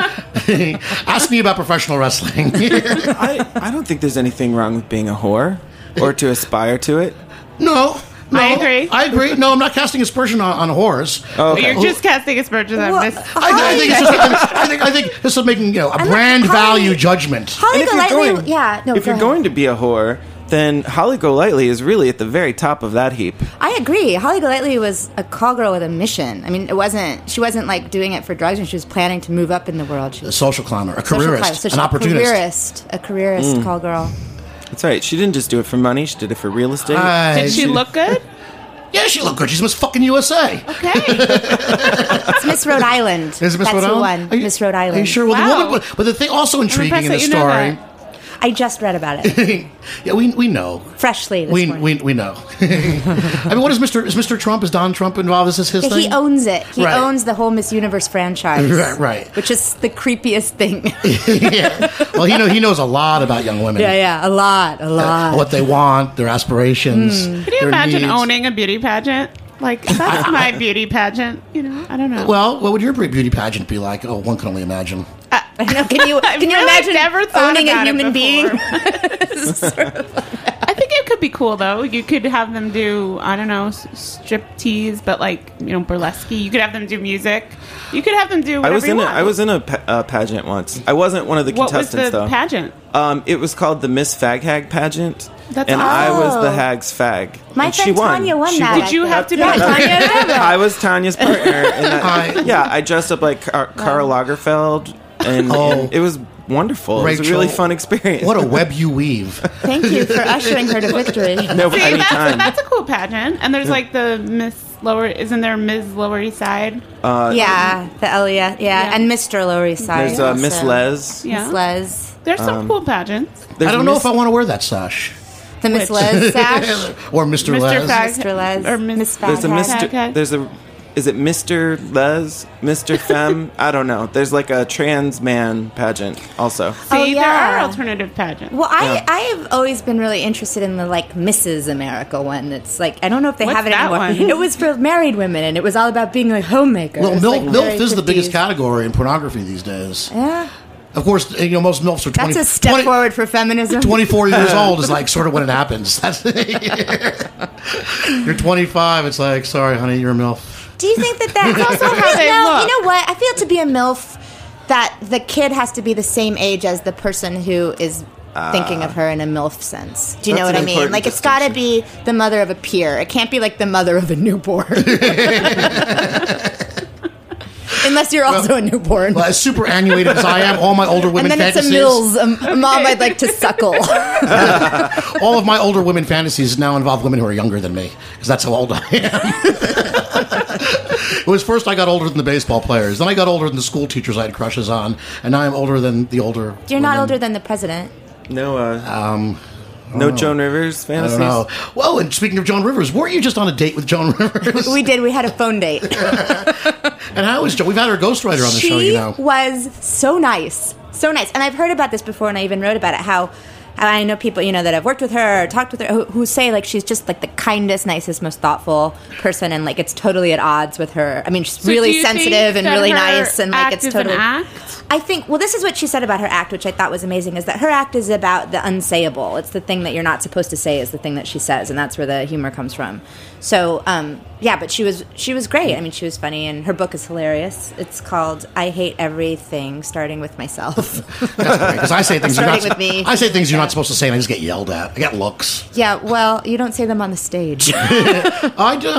ask 1.07 1.31
me 1.31 1.39
about 1.39 1.55
professional 1.55 1.97
wrestling. 1.97 2.51
I, 2.55 3.49
I 3.55 3.71
don't 3.71 3.87
think 3.87 4.01
there's 4.01 4.17
anything 4.17 4.53
wrong 4.53 4.75
with 4.75 4.89
being 4.89 5.07
a 5.07 5.15
whore 5.15 5.59
or 6.01 6.11
to 6.11 6.29
aspire 6.29 6.77
to 6.79 6.97
it. 6.99 7.13
No. 7.57 7.99
No, 8.31 8.39
I 8.39 8.47
agree. 8.53 8.89
I 8.89 9.05
agree. 9.05 9.35
No, 9.35 9.53
I'm 9.53 9.59
not 9.59 9.73
casting 9.73 10.01
aspersion 10.01 10.41
on, 10.41 10.69
on 10.69 10.75
whores. 10.75 11.25
Oh, 11.37 11.53
okay. 11.53 11.73
You're 11.73 11.81
just 11.81 12.03
casting 12.03 12.37
aspersions 12.39 12.79
on 12.79 12.91
Well, 12.91 13.03
Miss. 13.05 13.15
I, 13.17 13.23
I 13.35 13.77
think 13.77 13.91
it's 13.91 13.99
just, 13.99 14.53
I 14.53 14.67
think 14.67 14.81
I 14.81 14.91
think 14.91 15.21
this 15.21 15.37
is 15.37 15.45
making 15.45 15.67
you 15.67 15.71
know 15.79 15.89
a 15.89 15.91
I'm 15.93 15.99
not- 15.99 16.07
brand 16.09 16.43
Holly- 16.45 16.57
value 16.81 16.95
judgment. 16.95 17.51
Holly 17.51 17.81
if 17.81 17.85
you're 17.85 17.93
Golightly, 18.09 18.33
going, 18.35 18.47
yeah, 18.47 18.83
no. 18.85 18.95
if 18.95 19.05
go 19.05 19.11
you're 19.11 19.13
ahead. 19.15 19.21
going 19.21 19.43
to 19.43 19.49
be 19.49 19.65
a 19.67 19.75
whore, 19.75 20.19
then 20.49 20.83
Holly 20.83 21.17
Golightly 21.17 21.67
is 21.67 21.81
really 21.83 22.07
at 22.09 22.17
the 22.17 22.25
very 22.25 22.53
top 22.53 22.83
of 22.83 22.93
that 22.93 23.13
heap. 23.13 23.35
I 23.59 23.71
agree. 23.79 24.13
Holly 24.13 24.39
Golightly 24.39 24.77
was 24.79 25.09
a 25.17 25.23
call 25.23 25.55
girl 25.55 25.71
with 25.71 25.83
a 25.83 25.89
mission. 25.89 26.43
I 26.45 26.49
mean, 26.49 26.69
it 26.69 26.75
wasn't. 26.75 27.29
She 27.29 27.39
wasn't 27.39 27.67
like 27.67 27.91
doing 27.91 28.13
it 28.13 28.25
for 28.25 28.33
drugs, 28.35 28.59
and 28.59 28.67
she 28.67 28.75
was 28.75 28.85
planning 28.85 29.21
to 29.21 29.31
move 29.31 29.51
up 29.51 29.67
in 29.69 29.77
the 29.77 29.85
world. 29.85 30.15
She 30.15 30.25
was 30.25 30.35
A 30.35 30.37
social 30.37 30.63
climber, 30.65 30.93
a 30.93 31.05
social 31.05 31.17
careerist, 31.19 31.41
climber. 31.43 31.55
So 31.55 31.69
she's 31.69 31.73
an 31.73 31.79
a 31.79 31.83
opportunist. 31.83 32.25
careerist, 32.25 32.85
a 32.91 32.99
careerist 32.99 33.55
mm. 33.57 33.63
call 33.63 33.79
girl. 33.79 34.11
That's 34.77 34.83
right. 34.83 35.03
She 35.03 35.17
didn't 35.17 35.33
just 35.33 35.49
do 35.49 35.59
it 35.59 35.65
for 35.65 35.75
money. 35.77 36.05
She 36.05 36.19
did 36.19 36.31
it 36.31 36.35
for 36.35 36.51
real 36.51 36.71
estate. 36.71 36.97
Aye, 36.99 37.41
Did 37.41 37.51
she 37.51 37.65
look 37.65 37.93
good? 37.93 38.21
Yeah, 38.93 39.07
she 39.07 39.21
looked 39.23 39.39
good. 39.39 39.49
She's 39.49 39.59
Miss 39.59 39.73
fucking 39.73 40.03
USA. 40.03 40.63
Okay. 40.69 40.93
It's 42.29 42.45
Miss 42.45 42.67
Rhode 42.67 42.83
Island. 42.83 43.29
Is 43.41 43.55
it 43.55 43.57
Miss 43.57 43.57
That's 43.57 43.73
Rhode 43.73 43.83
who 43.83 43.87
Island? 44.03 44.23
won. 44.29 44.31
Are 44.31 44.35
you- 44.35 44.43
Miss 44.43 44.61
Rhode 44.61 44.75
Island. 44.75 44.97
Are 44.97 44.99
you 44.99 45.05
sure? 45.07 45.25
Well, 45.25 45.33
Wow. 45.35 45.63
the 45.63 45.71
woman, 45.71 45.87
but 45.97 46.03
the 46.03 46.13
thing 46.13 46.29
also 46.29 46.61
intriguing 46.61 46.95
in 46.95 47.03
the 47.11 47.13
impressed 47.15 47.31
that 47.31 47.37
you 47.37 47.43
know 47.43 47.75
story. 47.75 47.96
I 48.41 48.51
just 48.51 48.81
read 48.81 48.95
about 48.95 49.25
it 49.25 49.65
yeah, 50.05 50.13
we 50.13 50.31
we 50.31 50.47
know. 50.47 50.79
freshly 50.97 51.45
this 51.45 51.53
We, 51.53 51.65
morning. 51.65 51.83
we 51.83 51.95
we 51.95 52.13
know. 52.13 52.35
I 52.61 53.49
mean, 53.49 53.61
what 53.61 53.71
is 53.71 53.79
Mr. 53.79 54.05
Is 54.05 54.15
Mr. 54.15 54.39
Trump? 54.39 54.63
Is 54.63 54.71
Donald 54.71 54.95
Trump 54.95 55.17
involved? 55.17 55.49
Is 55.49 55.57
this 55.57 55.69
his 55.69 55.83
he 55.85 55.89
thing? 55.89 56.13
owns 56.13 56.45
it. 56.47 56.63
He 56.67 56.83
Right. 56.85 56.97
owns 56.97 57.23
the 57.25 57.33
whole 57.33 57.51
Miss 57.51 57.71
Universe 57.73 58.07
franchise. 58.07 58.69
Right, 58.77 58.99
right. 58.99 59.35
Which 59.35 59.49
is 59.51 59.73
the 59.75 59.89
creepiest 59.89 60.51
thing. 60.51 60.85
yeah. 61.27 61.91
Well, 62.13 62.25
he 62.25 62.37
know 62.37 62.47
he 62.47 62.59
knows 62.59 62.79
a 62.79 62.85
lot 62.85 63.23
about 63.23 63.43
young 63.43 63.61
women. 63.63 63.81
yeah, 63.81 63.93
yeah, 63.93 64.27
a 64.27 64.29
lot, 64.29 64.81
a 64.81 64.89
lot. 64.89 65.35
What 65.35 65.51
they 65.51 65.61
want, 65.61 66.15
their 66.17 66.27
aspirations. 66.27 67.25
Hmm. 67.25 67.43
Can 67.43 67.53
you 67.53 67.59
their 67.61 67.69
imagine 67.69 68.01
needs. 68.01 68.13
owning 68.13 68.45
a 68.45 68.51
beauty 68.51 68.79
pageant? 68.79 69.31
Like 69.59 69.81
that's 69.85 70.29
my 70.31 70.51
beauty 70.51 70.85
pageant. 70.85 71.41
You 71.53 71.63
know, 71.63 71.85
I 71.89 71.97
don't 71.97 72.11
know. 72.11 72.27
Well, 72.27 72.59
what 72.59 72.71
would 72.73 72.81
your 72.81 72.93
beauty 72.93 73.29
pageant 73.31 73.67
be 73.67 73.79
like? 73.79 74.05
Oh, 74.05 74.17
one 74.17 74.37
can 74.37 74.49
only 74.49 74.61
imagine. 74.61 75.05
I 75.59 75.73
know. 75.73 75.83
Can 75.85 76.07
you 76.07 76.19
can 76.21 76.41
you 76.41 76.47
really 76.49 76.63
imagine 76.63 76.93
never 76.93 77.19
owning 77.35 77.67
a 77.67 77.71
about 77.71 77.87
it 77.87 77.95
human 77.95 78.13
being? 78.13 78.47
before. 78.49 80.23
I 80.59 80.73
think 80.73 80.91
it 80.93 81.05
could 81.07 81.19
be 81.19 81.29
cool 81.29 81.57
though. 81.57 81.81
You 81.83 82.03
could 82.03 82.23
have 82.25 82.53
them 82.53 82.71
do 82.71 83.17
I 83.21 83.35
don't 83.35 83.47
know 83.47 83.67
s- 83.67 83.87
strip 83.97 84.43
tease, 84.57 85.01
but 85.01 85.19
like 85.19 85.51
you 85.59 85.67
know 85.67 85.79
burlesque. 85.79 86.29
You 86.29 86.51
could 86.51 86.61
have 86.61 86.73
them 86.73 86.85
do 86.85 86.99
music. 86.99 87.47
You 87.93 88.01
could 88.03 88.13
have 88.15 88.29
them 88.29 88.41
do. 88.41 88.61
I 88.63 88.69
was 88.69 88.83
in 88.83 88.91
a, 88.91 88.95
want. 88.97 89.09
I 89.15 89.23
was 89.23 89.39
in 89.39 89.49
a 89.49 89.59
pa- 89.61 89.83
uh, 89.87 90.03
pageant 90.03 90.45
once. 90.45 90.81
I 90.85 90.93
wasn't 90.93 91.25
one 91.25 91.37
of 91.37 91.45
the 91.45 91.53
What 91.53 91.71
was 91.71 91.71
contestants 91.71 92.11
the 92.11 92.19
though. 92.19 92.27
pageant? 92.27 92.73
Um, 92.93 93.23
it 93.25 93.37
was 93.37 93.55
called 93.55 93.81
the 93.81 93.87
Miss 93.87 94.13
Fag 94.15 94.41
Hag 94.41 94.69
pageant, 94.69 95.29
That's 95.51 95.69
and 95.71 95.81
I 95.81 96.11
was 96.11 96.33
the 96.43 96.51
hag's 96.51 96.91
fag. 96.91 97.37
My 97.55 97.65
and 97.65 97.75
she 97.75 97.83
friend 97.83 97.97
won. 97.97 98.07
Tanya 98.19 98.37
won 98.37 98.51
She 98.53 98.59
that. 98.59 98.79
Did 98.81 98.91
you 98.91 99.05
have 99.05 99.27
to 99.27 99.35
be- 99.35 99.39
Yeah, 99.39 99.55
Tanya. 99.55 100.33
I 100.33 100.57
was 100.57 100.79
Tanya's 100.79 101.15
partner. 101.15 101.35
And 101.51 101.85
I- 101.87 102.27
I, 102.33 102.41
yeah, 102.41 102.67
I 102.69 102.81
dressed 102.81 103.11
up 103.11 103.21
like 103.21 103.41
Car- 103.41 103.67
Karl 103.75 104.09
Lagerfeld, 104.09 104.95
and, 105.19 105.51
Oh. 105.51 105.71
and 105.71 105.93
it 105.93 105.99
was 105.99 106.19
wonderful. 106.47 107.05
it 107.05 107.19
was 107.19 107.27
a 107.27 107.31
really 107.31 107.47
fun 107.47 107.71
experience. 107.71 108.23
What 108.25 108.37
a 108.37 108.45
web 108.57 108.71
you 108.71 108.89
weave. 108.89 109.33
Thank 109.61 109.85
you 109.91 110.05
for 110.05 110.21
ushering 110.21 110.67
her 110.67 110.79
to 110.81 110.93
victory. 110.93 111.35
no, 111.55 111.69
See, 111.69 111.77
that's, 111.79 111.83
anytime. 111.93 112.37
that's 112.37 112.59
a 112.59 112.63
cool 112.65 112.83
pageant. 112.83 113.37
And 113.41 113.53
there's 113.53 113.69
like 113.69 113.91
the 113.91 114.17
Miss 114.17 114.55
Lower. 114.83 115.07
Isn't 115.07 115.41
there 115.41 115.57
Ms. 115.57 115.93
Lower 115.95 116.21
East 116.21 116.37
Side? 116.37 116.81
yeah, 117.03 117.89
the 117.99 118.07
Elliot. 118.09 118.59
Yeah, 118.61 118.89
Yeah. 118.89 118.95
and 118.95 119.09
Mr. 119.11 119.45
Lower 119.45 119.67
East 119.67 119.85
Side. 119.85 120.09
There's 120.09 120.19
uh, 120.19 120.33
Miss 120.35 120.53
also. 120.55 120.67
Les. 120.67 121.25
Yeah. 121.25 121.43
Miss 121.45 121.53
Les. 121.53 122.15
There's 122.23 122.39
some 122.39 122.57
Um, 122.59 122.67
cool 122.67 122.81
pageants. 122.83 123.47
I 123.59 123.71
don't 123.71 123.85
know 123.85 123.93
Miss- 123.93 124.01
if 124.01 124.05
I 124.05 124.11
want 124.11 124.27
to 124.27 124.31
wear 124.31 124.45
that 124.45 124.61
sash. 124.63 125.13
The 125.61 125.69
Miss 125.69 125.89
Les 125.89 126.31
sash. 126.31 126.89
or 127.11 127.25
Mr. 127.25 127.55
Mr. 127.55 127.59
Les. 127.59 127.87
Fag- 127.89 128.23
Mr. 128.23 128.35
Les. 128.37 128.65
Or 128.67 128.77
Miss- 128.77 128.97
Miss 128.99 129.15
There's 129.17 129.43
a 129.43 129.49
Mister. 129.49 129.73
Hag. 129.77 129.89
Hag. 129.91 130.13
There's 130.13 130.31
a. 130.33 130.47
Is 130.97 131.05
it 131.05 131.15
Mr. 131.15 131.77
Les? 131.93 132.47
Mr. 132.63 132.97
Femme? 133.09 133.51
I 133.55 133.69
don't 133.71 133.85
know. 133.85 134.07
There's 134.07 134.33
like 134.33 134.49
a 134.49 134.65
trans 134.65 135.21
man 135.21 135.69
pageant 135.69 136.19
also. 136.39 136.69
Oh, 136.69 136.73
See, 136.89 137.11
Oh, 137.15 137.19
there 137.21 137.23
are 137.23 137.59
alternative 137.59 138.15
pageants. 138.15 138.55
Well, 138.55 138.67
I 138.71 138.95
Yeah. 138.95 139.05
I 139.07 139.19
have 139.19 139.47
always 139.51 139.83
been 139.83 139.99
really 139.99 140.23
interested 140.23 140.63
in 140.63 140.75
the 140.77 140.87
like 140.87 141.13
Mrs. 141.13 141.67
America 141.69 142.19
one. 142.19 142.49
That's 142.49 142.79
like 142.79 142.97
I 143.03 143.09
don't 143.09 143.21
know 143.21 143.29
if 143.29 143.37
they 143.37 143.45
What's 143.45 143.57
have 143.57 143.67
it 143.67 143.69
that 143.69 143.91
anymore. 143.91 143.99
one? 143.99 144.29
It 144.37 144.37
was 144.37 144.55
for 144.55 144.75
married 144.75 145.15
women, 145.15 145.43
and 145.43 145.55
it 145.55 145.61
was 145.61 145.75
all 145.75 145.87
about 145.87 146.11
being 146.13 146.29
like 146.29 146.45
homemaker. 146.45 146.99
Well, 147.01 147.11
like, 147.11 147.41
MILF, 147.43 147.51
very 147.51 147.77
MILF 147.77 147.81
is 147.81 147.95
the 147.95 148.01
biggest 148.01 148.31
category 148.31 148.83
in 148.85 148.91
pornography 148.91 149.43
these 149.43 149.61
days. 149.61 150.09
Yeah, 150.11 150.49
Of 150.95 151.03
course, 151.03 151.29
you 151.39 151.51
know, 151.51 151.61
most 151.61 151.83
MILFs 151.83 152.07
are 152.07 152.11
20, 152.11 152.33
that's 152.33 152.49
a 152.49 152.51
step 152.51 152.71
20 152.71 152.83
forward 152.85 153.13
for 153.13 153.27
feminism. 153.27 153.81
24 153.81 154.29
years 154.35 154.51
old 154.53 154.79
is 154.79 154.89
like 154.89 155.07
sort 155.09 155.27
of 155.27 155.33
when 155.33 155.43
it 155.43 155.49
happens. 155.49 155.99
That's, 156.01 156.25
you're 158.25 158.33
25, 158.35 159.05
it's 159.05 159.19
like, 159.19 159.45
sorry, 159.45 159.77
honey, 159.77 159.99
you're 159.99 160.11
a 160.11 160.15
MILF. 160.15 160.55
Do 160.77 160.87
you 160.87 160.95
think 160.95 161.17
that 161.19 161.33
that 161.33 161.59
also 161.59 161.85
how 161.85 162.15
they 162.15 162.29
no, 162.29 162.43
look. 162.43 162.69
You 162.69 162.81
know 162.81 162.87
what? 162.87 163.09
I 163.09 163.13
feel 163.15 163.33
to 163.35 163.45
be 163.45 163.59
a 163.59 163.65
milf 163.65 164.17
that 164.67 164.97
the 165.01 165.19
kid 165.19 165.51
has 165.51 165.71
to 165.73 165.81
be 165.81 165.93
the 165.93 166.03
same 166.03 166.37
age 166.37 166.63
as 166.65 166.81
the 166.81 166.93
person 166.93 167.41
who 167.41 167.73
is. 167.79 168.03
Ah. 168.35 168.51
Thinking 168.51 168.83
of 168.83 168.93
her 168.93 169.09
in 169.09 169.19
a 169.19 169.25
MILF 169.25 169.63
sense. 169.63 170.13
Do 170.21 170.29
you 170.29 170.35
know 170.35 170.45
That's 170.45 170.57
what 170.57 170.61
I 170.61 170.65
mean? 170.65 170.75
important 170.75 170.93
Like, 170.93 171.07
it's 171.07 171.21
got 171.21 171.39
to 171.47 171.51
be 171.51 171.83
the 172.05 172.13
mother 172.13 172.39
of 172.39 172.51
a 172.51 172.55
peer. 172.55 172.99
It 172.99 173.09
can't 173.09 173.31
be 173.31 173.39
like 173.39 173.57
the 173.57 173.65
mother 173.65 173.97
of 173.97 174.11
a 174.11 174.15
newborn. 174.15 174.67
Unless 177.85 178.13
you're 178.13 178.25
also 178.25 178.55
a 178.55 178.61
newborn. 178.61 179.13
Well, 179.13 179.25
as 179.25 179.39
superannuated 179.39 180.17
as 180.17 180.25
I 180.25 180.41
am, 180.41 180.59
all 180.59 180.75
my 180.75 180.85
older 180.85 181.09
women 181.09 181.31
and 181.31 181.41
then 181.41 181.49
it's 181.49 181.57
a 181.57 181.61
fantasies, 181.61 181.73
Mills, 181.73 182.15
a, 182.15 182.21
a 182.51 182.55
mom 182.55 182.85
I'd 182.85 182.99
like 182.99 183.17
to 183.19 183.27
suckle. 183.27 183.75
all 185.21 185.37
of 185.37 185.45
my 185.45 185.57
older 185.59 185.81
women 185.81 186.03
fantasies 186.03 186.57
now 186.57 186.75
involve 186.75 187.03
women 187.03 187.19
who 187.19 187.25
are 187.25 187.33
younger 187.33 187.59
than 187.59 187.73
me, 187.73 187.91
because 188.13 188.27
that's 188.27 188.43
how 188.43 188.53
old 188.53 188.71
I 188.71 188.79
am. 188.79 189.21
it 191.21 191.27
was 191.27 191.43
first 191.43 191.67
I 191.67 191.75
got 191.75 191.87
older 191.87 192.07
than 192.07 192.17
the 192.17 192.23
baseball 192.23 192.61
players, 192.61 192.99
then 192.99 193.07
I 193.07 193.13
got 193.13 193.27
older 193.27 193.47
than 193.47 193.55
the 193.55 193.61
school 193.61 193.87
teachers 193.87 194.17
I 194.17 194.23
had 194.23 194.33
crushes 194.33 194.69
on, 194.69 194.97
and 195.23 195.31
now 195.31 195.41
I'm 195.41 195.53
older 195.53 195.79
than 195.79 196.05
the 196.07 196.19
older. 196.19 196.57
You're 196.67 196.79
not 196.79 196.97
older 196.97 197.17
than 197.17 197.33
the 197.33 197.39
president. 197.39 197.91
No. 198.29 198.57
Uh, 198.57 198.79
um. 198.85 199.39
No 199.93 200.09
oh. 200.09 200.11
Joan 200.11 200.37
Rivers 200.37 200.83
I 200.83 200.87
fantasies. 200.87 201.17
don't 201.17 201.27
know. 201.27 201.47
Well, 201.75 201.99
and 201.99 202.13
speaking 202.13 202.37
of 202.37 202.45
Joan 202.45 202.63
Rivers, 202.63 202.91
weren't 202.91 203.13
you 203.13 203.21
just 203.21 203.37
on 203.37 203.47
a 203.47 203.51
date 203.51 203.75
with 203.75 203.85
Joan 203.85 204.11
Rivers? 204.11 204.67
We 204.77 204.83
did. 204.83 205.01
We 205.01 205.11
had 205.11 205.25
a 205.25 205.31
phone 205.31 205.59
date. 205.59 205.83
and 205.91 207.25
how 207.25 207.45
is 207.45 207.55
Joan? 207.55 207.67
We've 207.67 207.77
had 207.77 207.89
her 207.89 207.97
ghostwriter 207.97 208.45
on 208.45 208.53
the 208.53 208.59
she 208.59 208.67
show, 208.67 208.79
you 208.79 208.93
know. 208.93 209.15
was 209.17 209.73
so 209.75 210.17
nice, 210.17 210.75
so 210.91 211.11
nice. 211.11 211.31
And 211.31 211.41
I've 211.41 211.55
heard 211.55 211.71
about 211.71 211.91
this 211.91 212.01
before, 212.01 212.29
and 212.29 212.37
I 212.37 212.43
even 212.43 212.59
wrote 212.61 212.77
about 212.77 212.93
it. 212.93 212.99
How 212.99 213.31
I 213.77 214.03
know 214.03 214.15
people, 214.15 214.41
you 214.43 214.51
know, 214.51 214.63
that 214.63 214.73
have 214.73 214.85
worked 214.85 215.01
with 215.01 215.11
her 215.11 215.43
or 215.43 215.47
talked 215.47 215.71
with 215.71 215.81
her, 215.81 215.87
who, 215.87 216.05
who 216.05 216.25
say 216.25 216.51
like 216.51 216.65
she's 216.65 216.83
just 216.83 217.07
like 217.07 217.21
the 217.21 217.27
kindest, 217.27 217.85
nicest, 217.85 218.21
most 218.21 218.39
thoughtful 218.39 218.95
person, 219.19 219.51
and 219.51 219.65
like 219.65 219.77
it's 219.79 219.93
totally 219.93 220.33
at 220.33 220.39
odds 220.39 220.79
with 220.79 220.93
her. 220.93 221.21
I 221.25 221.29
mean, 221.29 221.43
she's 221.43 221.61
So 221.61 221.69
really 221.69 222.01
sensitive 222.01 222.55
and 222.55 222.65
really 222.67 222.91
nice, 222.93 223.39
and 223.39 223.51
like 223.51 223.65
act 223.65 223.73
it's 223.75 223.85
is 223.85 223.95
an 223.95 224.03
totally. 224.05 224.17
act? 224.19 224.83
I 224.89 224.99
think. 224.99 225.27
Well, 225.29 225.37
this 225.39 225.53
is 225.53 225.63
what 225.63 225.77
she 225.77 225.85
said 225.87 226.03
about 226.03 226.19
her 226.21 226.27
act, 226.27 226.51
which 226.51 226.65
I 226.65 226.71
thought 226.71 226.91
was 226.91 227.03
amazing. 227.03 227.37
Is 227.37 227.45
that 227.45 227.59
her 227.59 227.69
act 227.69 227.93
is 227.95 228.09
about 228.09 228.51
the 228.51 228.57
unsayable. 228.57 229.37
It's 229.39 229.51
the 229.51 229.61
thing 229.61 229.83
that 229.83 229.93
you're 229.93 230.03
not 230.03 230.23
supposed 230.23 230.49
to 230.49 230.57
say 230.57 230.79
is 230.79 230.91
the 230.91 230.97
thing 230.97 231.15
that 231.15 231.27
she 231.27 231.39
says, 231.39 231.69
and 231.69 231.77
that's 231.77 231.97
where 231.97 232.07
the 232.07 232.25
humor 232.25 232.51
comes 232.51 232.73
from. 232.73 233.01
So, 233.39 233.83
um, 233.85 234.19
yeah, 234.39 234.57
but 234.59 234.71
she 234.71 234.83
was 234.83 235.05
she 235.13 235.33
was 235.35 235.45
great. 235.47 235.75
I 235.75 235.81
mean, 235.81 235.91
she 235.91 236.05
was 236.05 236.17
funny, 236.17 236.47
and 236.47 236.65
her 236.65 236.73
book 236.73 236.95
is 236.95 237.05
hilarious. 237.05 237.73
It's 237.77 238.01
called 238.01 238.47
"I 238.55 238.69
Hate 238.69 238.95
Everything," 238.97 239.83
starting 239.83 240.19
with 240.19 240.37
myself. 240.37 241.05
Because 241.19 241.91
I 241.91 242.01
say 242.01 242.17
things 242.27 242.37
you're 242.37 242.45
not. 242.45 242.61
Starting 242.61 242.69
with 242.69 242.77
me. 242.79 243.03
I 243.05 243.15
say 243.15 243.29
things 243.29 243.51
you're 243.51 243.59
not 243.59 243.66
supposed 243.69 243.89
to 243.89 243.95
say, 243.95 244.07
and 244.07 244.13
I 244.15 244.17
just 244.17 244.29
get 244.29 244.39
yelled 244.41 244.69
at. 244.69 244.91
I 244.91 244.95
get 244.95 245.15
looks. 245.15 245.67
yeah, 245.73 245.95
well, 245.95 246.41
you 246.45 246.57
don't 246.57 246.73
say 246.73 246.85
them 246.85 247.01
on 247.01 247.11
the 247.11 247.17
stage. 247.17 247.71
I 247.75 248.77
do. 248.79 248.89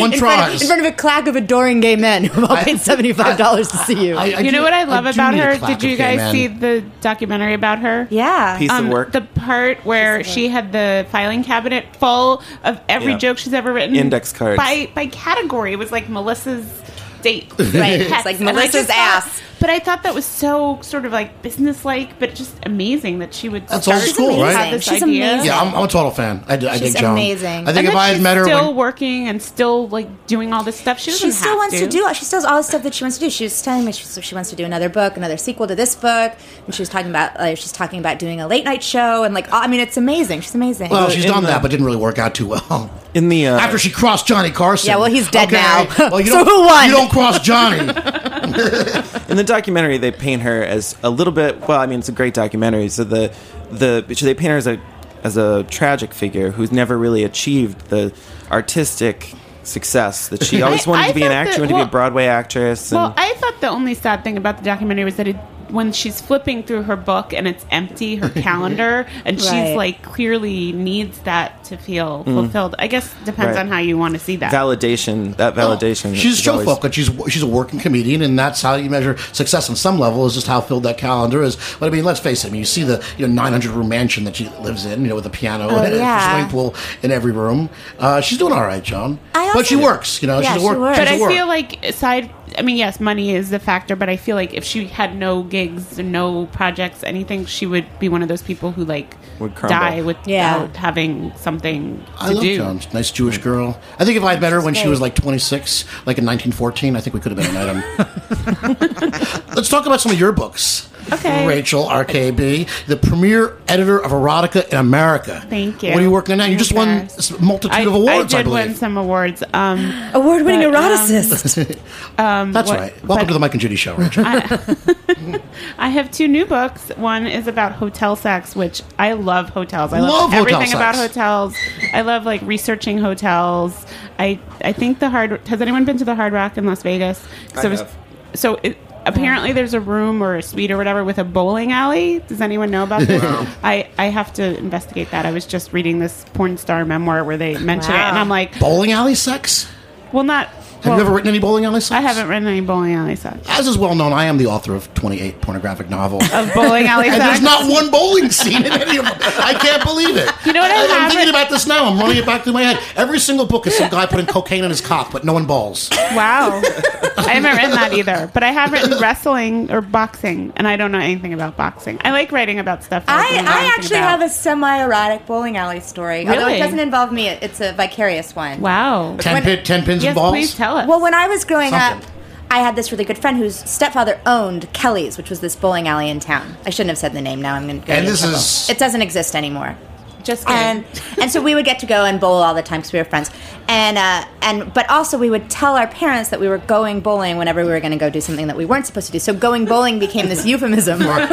One 0.00 0.12
in, 0.12 0.18
try. 0.18 0.36
front 0.36 0.54
of, 0.54 0.60
in 0.62 0.66
front 0.66 0.80
of 0.86 0.92
a 0.92 0.96
clack 0.96 1.26
of 1.26 1.36
adoring 1.36 1.80
gay 1.80 1.96
men 1.96 2.24
who 2.24 2.46
all 2.46 2.56
paid 2.56 2.78
seventy 2.80 3.12
five 3.12 3.36
dollars 3.38 3.68
to 3.70 3.76
see 3.78 4.06
you. 4.08 4.16
I- 4.16 4.22
I 4.22 4.40
you 4.40 4.50
do- 4.50 4.56
know 4.56 4.62
what 4.62 4.72
I 4.72 4.84
love 4.84 5.04
do 5.04 5.10
about 5.10 5.34
her? 5.34 5.66
Did 5.66 5.82
you 5.82 5.96
guys 5.96 6.16
men. 6.18 6.32
see 6.32 6.46
the 6.46 6.84
documentary 7.00 7.54
about 7.54 7.78
her? 7.80 8.06
yeah, 8.10 8.58
Piece 8.58 8.70
Um, 8.70 8.86
of 8.86 8.92
work. 8.92 9.12
the 9.12 9.20
part 9.22 9.84
where 9.84 10.22
she 10.24 10.48
had 10.48 10.72
the 10.72 11.06
filing 11.10 11.42
cabinet 11.44 11.84
full 11.96 12.42
of 12.64 12.80
every 12.88 13.12
Yeah. 13.12 13.18
joke 13.18 13.38
she's 13.38 13.54
ever 13.54 13.72
written. 13.72 13.96
Index 13.96 14.32
cards. 14.32 14.56
by 14.56 14.90
by 14.94 15.06
category. 15.06 15.72
It 15.72 15.78
was 15.78 15.92
like 15.92 16.08
Melissa's 16.08 16.66
date. 17.22 17.52
Right, 17.58 18.00
it's 18.00 18.10
Pets. 18.10 18.24
like 18.24 18.40
Melissa's 18.40 18.72
just 18.72 18.88
thought- 18.88 18.96
ass. 19.26 19.42
But 19.60 19.70
I 19.70 19.80
thought 19.80 20.04
that 20.04 20.14
was 20.14 20.24
so 20.24 20.78
sort 20.82 21.04
of 21.04 21.12
like 21.12 21.42
businesslike, 21.42 22.18
but 22.20 22.34
just 22.34 22.54
amazing 22.64 23.18
that 23.18 23.34
she 23.34 23.48
would. 23.48 23.66
That's 23.66 23.84
start 23.84 24.02
old 24.02 24.08
school, 24.14 24.36
to 24.36 24.42
right? 24.42 24.56
have 24.56 24.70
this 24.72 24.84
She's 24.84 25.02
idea. 25.02 25.24
amazing. 25.32 25.46
Yeah, 25.46 25.60
I'm, 25.60 25.74
I'm 25.74 25.84
a 25.84 25.88
total 25.88 26.10
fan. 26.12 26.44
I, 26.46 26.56
d- 26.56 26.68
I 26.68 26.76
She's 26.78 26.92
dig 26.92 27.02
Joan. 27.02 27.12
amazing. 27.12 27.48
I 27.68 27.72
think 27.72 27.78
And 27.78 27.86
if 27.88 27.92
that 27.94 27.96
I 27.98 28.06
had 28.08 28.14
she's 28.16 28.22
met 28.22 28.36
her, 28.36 28.44
still 28.44 28.66
when, 28.68 28.76
working 28.76 29.28
and 29.28 29.42
still 29.42 29.88
like 29.88 30.26
doing 30.28 30.52
all 30.52 30.62
this 30.62 30.78
stuff. 30.78 31.00
She 31.00 31.10
she 31.10 31.30
still 31.32 31.50
have 31.50 31.58
wants 31.58 31.78
to. 31.78 31.88
do 31.88 32.06
she 32.14 32.24
still 32.24 32.38
has 32.38 32.44
all 32.44 32.58
the 32.58 32.62
stuff 32.62 32.82
that 32.84 32.94
she 32.94 33.02
wants 33.04 33.18
to 33.18 33.24
do 33.24 33.30
she 33.30 33.44
was 33.44 33.60
telling 33.62 33.84
me 33.84 33.92
she, 33.92 34.04
so 34.04 34.20
she 34.20 34.34
wants 34.34 34.50
to 34.50 34.56
do 34.56 34.64
another 34.64 34.88
book 34.88 35.16
another 35.16 35.36
sequel 35.36 35.66
to 35.66 35.74
this 35.74 35.94
book 35.96 36.32
and 36.66 36.74
she 36.74 36.80
was 36.82 36.88
talking 36.88 37.10
about 37.10 37.36
uh, 37.36 37.54
she's 37.54 37.72
talking 37.72 37.98
about 37.98 38.18
doing 38.18 38.40
a 38.40 38.46
late 38.46 38.64
night 38.64 38.82
show 38.82 39.24
and 39.24 39.34
like 39.34 39.50
i 39.52 39.66
mean 39.66 39.80
it's 39.80 39.96
amazing 39.96 40.40
she's 40.40 40.54
amazing 40.54 40.88
well, 40.90 41.08
she's 41.10 41.24
in 41.24 41.30
done 41.32 41.42
the- 41.42 41.48
that, 41.48 41.62
but 41.62 41.70
didn't 41.70 41.84
really 41.86 41.96
work 41.98 42.18
out 42.18 42.34
too 42.34 42.46
well. 42.46 42.90
in 43.18 43.28
the 43.28 43.48
uh, 43.48 43.58
After 43.58 43.78
she 43.78 43.90
crossed 43.90 44.26
Johnny 44.26 44.50
Carson. 44.50 44.88
Yeah, 44.88 44.96
well, 44.96 45.10
he's 45.10 45.30
dead 45.30 45.48
Okay, 45.48 45.56
now. 45.56 45.86
Well, 46.10 46.20
you 46.20 46.26
So 46.32 46.44
don't, 46.44 46.46
who 46.46 46.66
won? 46.66 46.86
You 46.86 46.92
don't 46.92 47.10
cross 47.10 47.40
Johnny. 47.40 47.78
in 49.28 49.36
the 49.36 49.44
documentary 49.46 49.98
they 49.98 50.10
paint 50.10 50.42
her 50.42 50.62
as 50.62 50.96
a 51.02 51.10
little 51.10 51.32
bit 51.32 51.60
well 51.68 51.78
i 51.80 51.86
mean 51.86 51.98
it's 51.98 52.08
a 52.08 52.12
great 52.12 52.32
documentary 52.34 52.88
so 52.88 53.04
the 53.04 53.32
the 53.70 54.02
so 54.14 54.24
they 54.24 54.34
paint 54.34 54.50
her 54.52 54.56
as 54.56 54.66
a 54.66 54.80
as 55.22 55.36
a 55.36 55.64
tragic 55.64 56.14
figure 56.14 56.50
who's 56.50 56.72
never 56.72 56.96
really 56.96 57.24
achieved 57.24 57.78
the 57.88 58.12
artistic 58.50 59.32
success 59.64 60.28
that 60.28 60.42
she 60.42 60.62
always 60.62 60.86
I- 60.86 60.90
wanted 60.90 61.04
I 61.04 61.08
to 61.08 61.14
be 61.14 61.22
an 61.22 61.28
thought 61.28 61.34
actor 61.36 61.50
that- 61.50 61.54
she 61.56 61.60
wanted 61.60 61.72
to 61.72 61.84
be 61.84 61.88
a 61.88 61.90
broadway 61.90 62.24
actress 62.26 62.90
and 62.92 63.00
Well, 63.02 63.14
I 63.16 63.34
thought 63.34 63.60
the 63.60 63.68
only 63.68 63.94
sad 63.94 64.24
thing 64.24 64.36
about 64.38 64.58
the 64.58 64.64
documentary 64.64 65.04
was 65.04 65.16
that 65.16 65.28
it, 65.28 65.36
when 65.68 65.92
she's 65.92 66.20
flipping 66.22 66.62
through 66.62 66.84
her 66.84 66.96
book 66.96 67.34
and 67.34 67.46
it's 67.46 67.66
empty, 67.70 68.16
her 68.16 68.30
calendar, 68.30 69.06
and 69.26 69.38
Right. 69.38 69.66
she's 69.68 69.76
like 69.76 70.02
clearly 70.02 70.72
needs 70.72 71.18
that 71.20 71.57
to 71.68 71.76
feel 71.76 72.24
fulfilled. 72.24 72.74
I 72.78 72.86
guess 72.86 73.12
depends 73.24 73.56
Right. 73.56 73.60
on 73.60 73.68
how 73.68 73.78
you 73.78 73.96
want 73.98 74.14
to 74.14 74.20
see 74.20 74.36
that. 74.36 74.52
validation. 74.52 75.36
That 75.36 75.54
validation. 75.54 76.14
She's 76.14 76.34
is 76.34 76.40
show 76.40 76.52
always- 76.52 76.66
folk, 76.66 76.84
and 76.84 76.94
she's 76.94 77.10
she's 77.28 77.42
a 77.42 77.46
working 77.46 77.78
comedian, 77.80 78.22
and 78.22 78.38
that's 78.38 78.60
how 78.62 78.74
you 78.74 78.90
measure 78.90 79.16
success 79.32 79.68
on 79.70 79.76
some 79.76 79.98
level. 79.98 80.26
Is 80.26 80.34
just 80.34 80.46
how 80.46 80.60
filled 80.60 80.82
that 80.84 80.98
calendar 80.98 81.42
is. 81.42 81.56
But 81.78 81.86
I 81.86 81.90
mean, 81.90 82.04
let's 82.04 82.20
face 82.20 82.44
it. 82.44 82.48
I 82.48 82.50
mean, 82.50 82.60
you 82.60 82.64
see 82.64 82.82
the 82.82 83.02
you 83.16 83.26
know 83.26 83.32
900 83.32 83.70
room 83.72 83.88
mansion 83.88 84.24
that 84.24 84.36
she 84.36 84.48
lives 84.60 84.84
in, 84.84 85.02
you 85.02 85.08
know, 85.08 85.14
with 85.14 85.26
a 85.26 85.30
piano 85.30 85.68
and 85.68 85.94
a 85.94 86.00
Oh, 86.02 86.28
swimming 86.30 86.50
pool 86.50 86.74
in 87.02 87.10
every 87.10 87.32
room. 87.32 87.68
Uh, 87.98 88.20
she's 88.20 88.38
doing 88.38 88.52
all 88.52 88.62
right, 88.64 88.82
Joan. 88.82 89.18
I 89.34 89.50
but 89.54 89.66
she 89.66 89.74
also- 89.76 89.86
works. 89.86 90.22
You 90.22 90.28
know, 90.28 90.40
Yeah, 90.40 90.54
she's 90.54 90.56
a 90.56 90.60
she 90.60 90.66
work. 90.66 90.78
works. 90.78 90.98
but 90.98 91.08
she's 91.08 91.14
I 91.14 91.18
a 91.18 91.20
work. 91.22 91.32
feel 91.32 91.46
like 91.46 91.84
aside, 91.86 92.30
I 92.58 92.62
mean, 92.62 92.76
yes, 92.76 92.98
money 93.00 93.34
is 93.34 93.50
the 93.50 93.58
factor, 93.58 93.94
but 93.96 94.08
I 94.08 94.16
feel 94.16 94.36
like 94.36 94.54
if 94.54 94.64
she 94.64 94.86
had 94.86 95.16
no 95.16 95.42
gigs, 95.42 95.98
no 95.98 96.46
projects, 96.46 97.02
anything, 97.04 97.44
she 97.46 97.66
would 97.66 97.86
be 97.98 98.08
one 98.08 98.22
of 98.22 98.28
those 98.28 98.42
people 98.42 98.72
who 98.72 98.84
like 98.84 99.16
Would 99.38 99.54
crumble. 99.54 99.78
die 99.78 100.00
without 100.02 100.26
Yeah. 100.26 100.66
having 100.74 101.32
something 101.58 102.04
to 102.04 102.12
I 102.18 102.30
love 102.30 102.42
do. 102.42 102.56
Joan. 102.56 102.80
Nice 102.92 103.10
Jewish 103.10 103.38
girl. 103.38 103.80
I 103.98 104.04
think 104.04 104.16
if 104.16 104.22
I 104.24 104.32
had 104.32 104.40
met 104.40 104.52
her 104.52 104.62
when 104.62 104.74
she 104.74 104.88
was 104.88 105.00
like 105.00 105.14
26, 105.14 105.84
like 106.06 106.18
in 106.18 106.24
1914, 106.24 106.96
I 106.96 107.00
think 107.00 107.14
we 107.14 107.20
could 107.20 107.36
have 107.36 107.38
been 107.38 107.56
an 107.56 107.68
item. 107.68 109.44
Let's 109.56 109.68
talk 109.68 109.86
about 109.86 110.00
some 110.00 110.12
of 110.12 110.20
your 110.20 110.32
books. 110.32 110.88
Okay. 111.12 111.46
Rachel 111.46 111.84
RKB, 111.86 112.86
the 112.86 112.96
premier 112.96 113.56
editor 113.68 113.98
of 114.02 114.10
erotica 114.12 114.68
in 114.68 114.78
America. 114.78 115.44
Thank 115.48 115.82
you. 115.82 115.90
What 115.92 116.00
are 116.00 116.02
you 116.02 116.10
working 116.10 116.32
on 116.32 116.38
now? 116.38 116.44
You 116.46 116.56
just 116.58 116.72
won 116.72 116.88
a 116.88 117.42
multitude 117.42 117.72
I, 117.76 117.80
of 117.82 117.94
awards, 117.94 118.34
I, 118.34 118.38
I 118.38 118.42
did 118.42 118.50
win 118.52 118.74
some 118.74 118.96
awards. 118.96 119.42
Um, 119.54 119.78
Award-winning 120.14 120.70
But, 120.70 120.76
um, 120.84 120.90
eroticist. 121.08 121.78
That's 122.52 122.68
what- 122.68 122.78
right. 122.78 123.04
Welcome 123.04 123.26
but- 123.26 123.28
to 123.28 123.32
the 123.34 123.38
Mike 123.40 123.52
and 123.52 123.60
Judy 123.60 123.76
show, 123.76 123.94
Rachel. 123.96 124.24
I 125.78 125.88
have 125.88 126.10
two 126.10 126.28
new 126.28 126.44
books. 126.46 126.88
One 126.96 127.26
is 127.26 127.46
about 127.46 127.72
hotel 127.72 128.16
sex, 128.16 128.54
which 128.56 128.82
I 128.98 129.12
love 129.12 129.48
hotels. 129.50 129.92
I 129.92 130.00
love, 130.00 130.10
Love 130.10 130.30
hotel 130.32 130.40
everything 130.56 130.74
about 130.74 130.94
sex. 130.94 131.14
hotels. 131.14 131.54
I 131.92 132.02
love 132.02 132.24
like 132.24 132.42
researching 132.42 132.98
hotels. 132.98 133.86
I 134.18 134.38
I 134.62 134.72
think 134.72 134.98
the 134.98 135.10
hard 135.10 135.46
has 135.48 135.60
anyone 135.60 135.84
been 135.84 135.98
to 135.98 136.04
the 136.04 136.14
Hard 136.14 136.32
Rock 136.32 136.56
in 136.58 136.66
Las 136.66 136.82
Vegas? 136.82 137.24
'Cause 137.52 137.64
I 137.64 137.68
have. 137.70 137.96
So 138.34 138.58
it, 138.62 138.76
apparently 139.08 139.52
there's 139.52 139.74
a 139.74 139.80
room 139.80 140.22
or 140.22 140.36
a 140.36 140.42
suite 140.42 140.70
or 140.70 140.76
whatever 140.76 141.04
with 141.04 141.18
a 141.18 141.24
bowling 141.24 141.72
alley. 141.72 142.20
Does 142.28 142.40
anyone 142.40 142.70
know 142.70 142.84
about 142.84 143.06
this? 143.06 143.22
I 143.62 143.88
I 143.98 144.06
have 144.06 144.32
to 144.34 144.56
investigate 144.58 145.10
that. 145.10 145.26
I 145.26 145.30
was 145.32 145.46
just 145.46 145.72
reading 145.72 145.98
this 145.98 146.24
porn 146.34 146.56
star 146.56 146.84
memoir 146.84 147.24
where 147.24 147.36
they 147.36 147.56
mention 147.58 147.92
it, 147.94 147.98
and 147.98 148.18
I'm 148.18 148.28
like, 148.28 148.58
bowling 148.58 148.92
alley 148.92 149.14
sex? 149.14 149.68
well, 150.12 150.24
not. 150.24 150.48
Have 150.78 150.86
well, 150.86 150.96
you 150.96 151.04
ever 151.04 151.12
written 151.14 151.28
any 151.28 151.38
bowling 151.40 151.64
alley 151.64 151.80
sex? 151.80 151.90
I 151.92 152.00
haven't 152.00 152.28
written 152.28 152.46
any 152.46 152.60
bowling 152.60 152.94
alley 152.94 153.16
sex. 153.16 153.38
As 153.48 153.66
is 153.66 153.76
well 153.76 153.94
known, 153.94 154.12
I 154.12 154.24
am 154.24 154.38
the 154.38 154.46
author 154.46 154.74
of 154.74 154.92
28 154.94 155.40
pornographic 155.40 155.90
novels. 155.90 156.22
Of 156.32 156.54
bowling 156.54 156.86
alley 156.86 157.08
And 157.10 157.20
there's 157.20 157.40
not 157.42 157.68
one 157.70 157.90
bowling 157.90 158.30
scene 158.30 158.64
in 158.64 158.72
any 158.72 158.98
of 158.98 159.04
them. 159.04 159.18
I 159.20 159.54
can't 159.60 159.82
believe 159.84 160.16
it. 160.16 160.30
You 160.46 160.52
know 160.52 160.60
what 160.60 160.70
I 160.70 160.74
am 160.74 160.88
haven't- 160.90 161.10
thinking 161.16 161.28
about 161.30 161.50
this 161.50 161.66
now. 161.66 161.86
I'm 161.90 161.98
running 161.98 162.16
it 162.18 162.26
back 162.26 162.44
through 162.44 162.52
my 162.52 162.62
head. 162.62 162.78
Every 162.96 163.18
single 163.18 163.46
book 163.46 163.66
is 163.66 163.76
some 163.76 163.90
guy 163.90 164.06
putting 164.06 164.26
cocaine 164.26 164.62
in 164.64 164.70
his 164.70 164.80
cock, 164.80 165.10
but 165.12 165.24
no 165.24 165.32
one 165.32 165.46
balls. 165.46 165.88
Wow. 165.92 166.60
I 167.18 167.32
haven't 167.34 167.56
written 167.56 167.70
that 167.72 167.92
either. 167.92 168.30
But 168.32 168.42
I 168.44 168.52
have 168.52 168.72
written 168.72 168.98
wrestling 169.00 169.70
or 169.72 169.80
boxing, 169.80 170.52
and 170.56 170.66
I 170.68 170.76
don't 170.76 170.92
know 170.92 170.98
anything 171.00 171.34
about 171.34 171.56
boxing. 171.56 171.98
I 172.04 172.12
like 172.12 172.30
writing 172.32 172.58
about 172.60 172.84
stuff. 172.84 173.04
that 173.06 173.18
I, 173.18 173.36
I 173.38 173.74
actually 173.76 173.96
about. 173.98 174.20
have 174.20 174.22
a 174.22 174.28
semi-erotic 174.32 175.26
bowling 175.26 175.56
alley 175.56 175.80
story. 175.80 176.20
Although 176.20 176.40
Really? 176.46 176.54
it 176.54 176.58
doesn't 176.60 176.78
involve 176.78 177.12
me, 177.12 177.28
it's 177.28 177.60
a 177.60 177.72
vicarious 177.72 178.34
one. 178.36 178.60
Wow. 178.60 179.16
Ten, 179.18 179.34
When- 179.34 179.42
pin, 179.42 179.64
ten 179.64 179.84
pins 179.84 180.02
Yes, 180.04 180.10
and 180.10 180.14
balls? 180.16 180.32
please 180.32 180.54
tell 180.68 180.76
us. 180.78 180.88
Well, 180.88 181.00
when 181.00 181.14
I 181.14 181.28
was 181.28 181.44
growing 181.44 181.70
Something. 181.70 182.04
up, 182.08 182.10
I 182.50 182.58
had 182.60 182.76
this 182.76 182.90
really 182.92 183.04
good 183.04 183.18
friend 183.18 183.36
whose 183.36 183.56
stepfather 183.56 184.20
owned 184.24 184.72
Kelly's, 184.72 185.16
which 185.18 185.28
was 185.30 185.40
this 185.40 185.54
bowling 185.56 185.86
alley 185.88 186.08
in 186.08 186.18
town. 186.20 186.56
I 186.64 186.70
shouldn't 186.70 186.88
have 186.90 186.98
said 186.98 187.12
the 187.12 187.20
name. 187.20 187.42
Now 187.42 187.54
I'm 187.54 187.66
going 187.66 187.80
to 187.80 187.86
go. 187.86 187.92
And 187.92 188.06
this 188.06 188.20
trouble. 188.20 188.36
is- 188.36 188.70
It 188.70 188.78
doesn't 188.78 189.02
exist 189.02 189.34
anymore. 189.36 189.76
Just 190.24 190.46
kidding. 190.46 190.60
and 190.60 190.84
and 191.22 191.30
so 191.30 191.40
we 191.42 191.54
would 191.54 191.64
get 191.64 191.78
to 191.78 191.86
go 191.86 192.04
and 192.04 192.20
bowl 192.20 192.34
all 192.42 192.52
the 192.52 192.62
time 192.62 192.80
because 192.80 192.92
we 192.92 192.98
were 192.98 193.04
friends 193.06 193.30
and 193.66 193.96
uh, 193.96 194.26
and 194.42 194.74
but 194.74 194.90
also 194.90 195.16
we 195.16 195.30
would 195.30 195.48
tell 195.48 195.74
our 195.76 195.86
parents 195.86 196.28
that 196.30 196.40
we 196.40 196.48
were 196.48 196.58
going 196.58 197.00
bowling 197.00 197.38
whenever 197.38 197.64
we 197.64 197.70
were 197.70 197.80
going 197.80 197.92
to 197.92 197.98
go 197.98 198.10
do 198.10 198.20
something 198.20 198.46
that 198.48 198.56
we 198.56 198.66
weren't 198.66 198.84
supposed 198.84 199.06
to 199.06 199.12
do 199.12 199.18
so 199.20 199.32
going 199.32 199.64
bowling 199.64 199.98
became 199.98 200.28
this 200.28 200.44
euphemism 200.52 200.98
We're, 200.98 201.26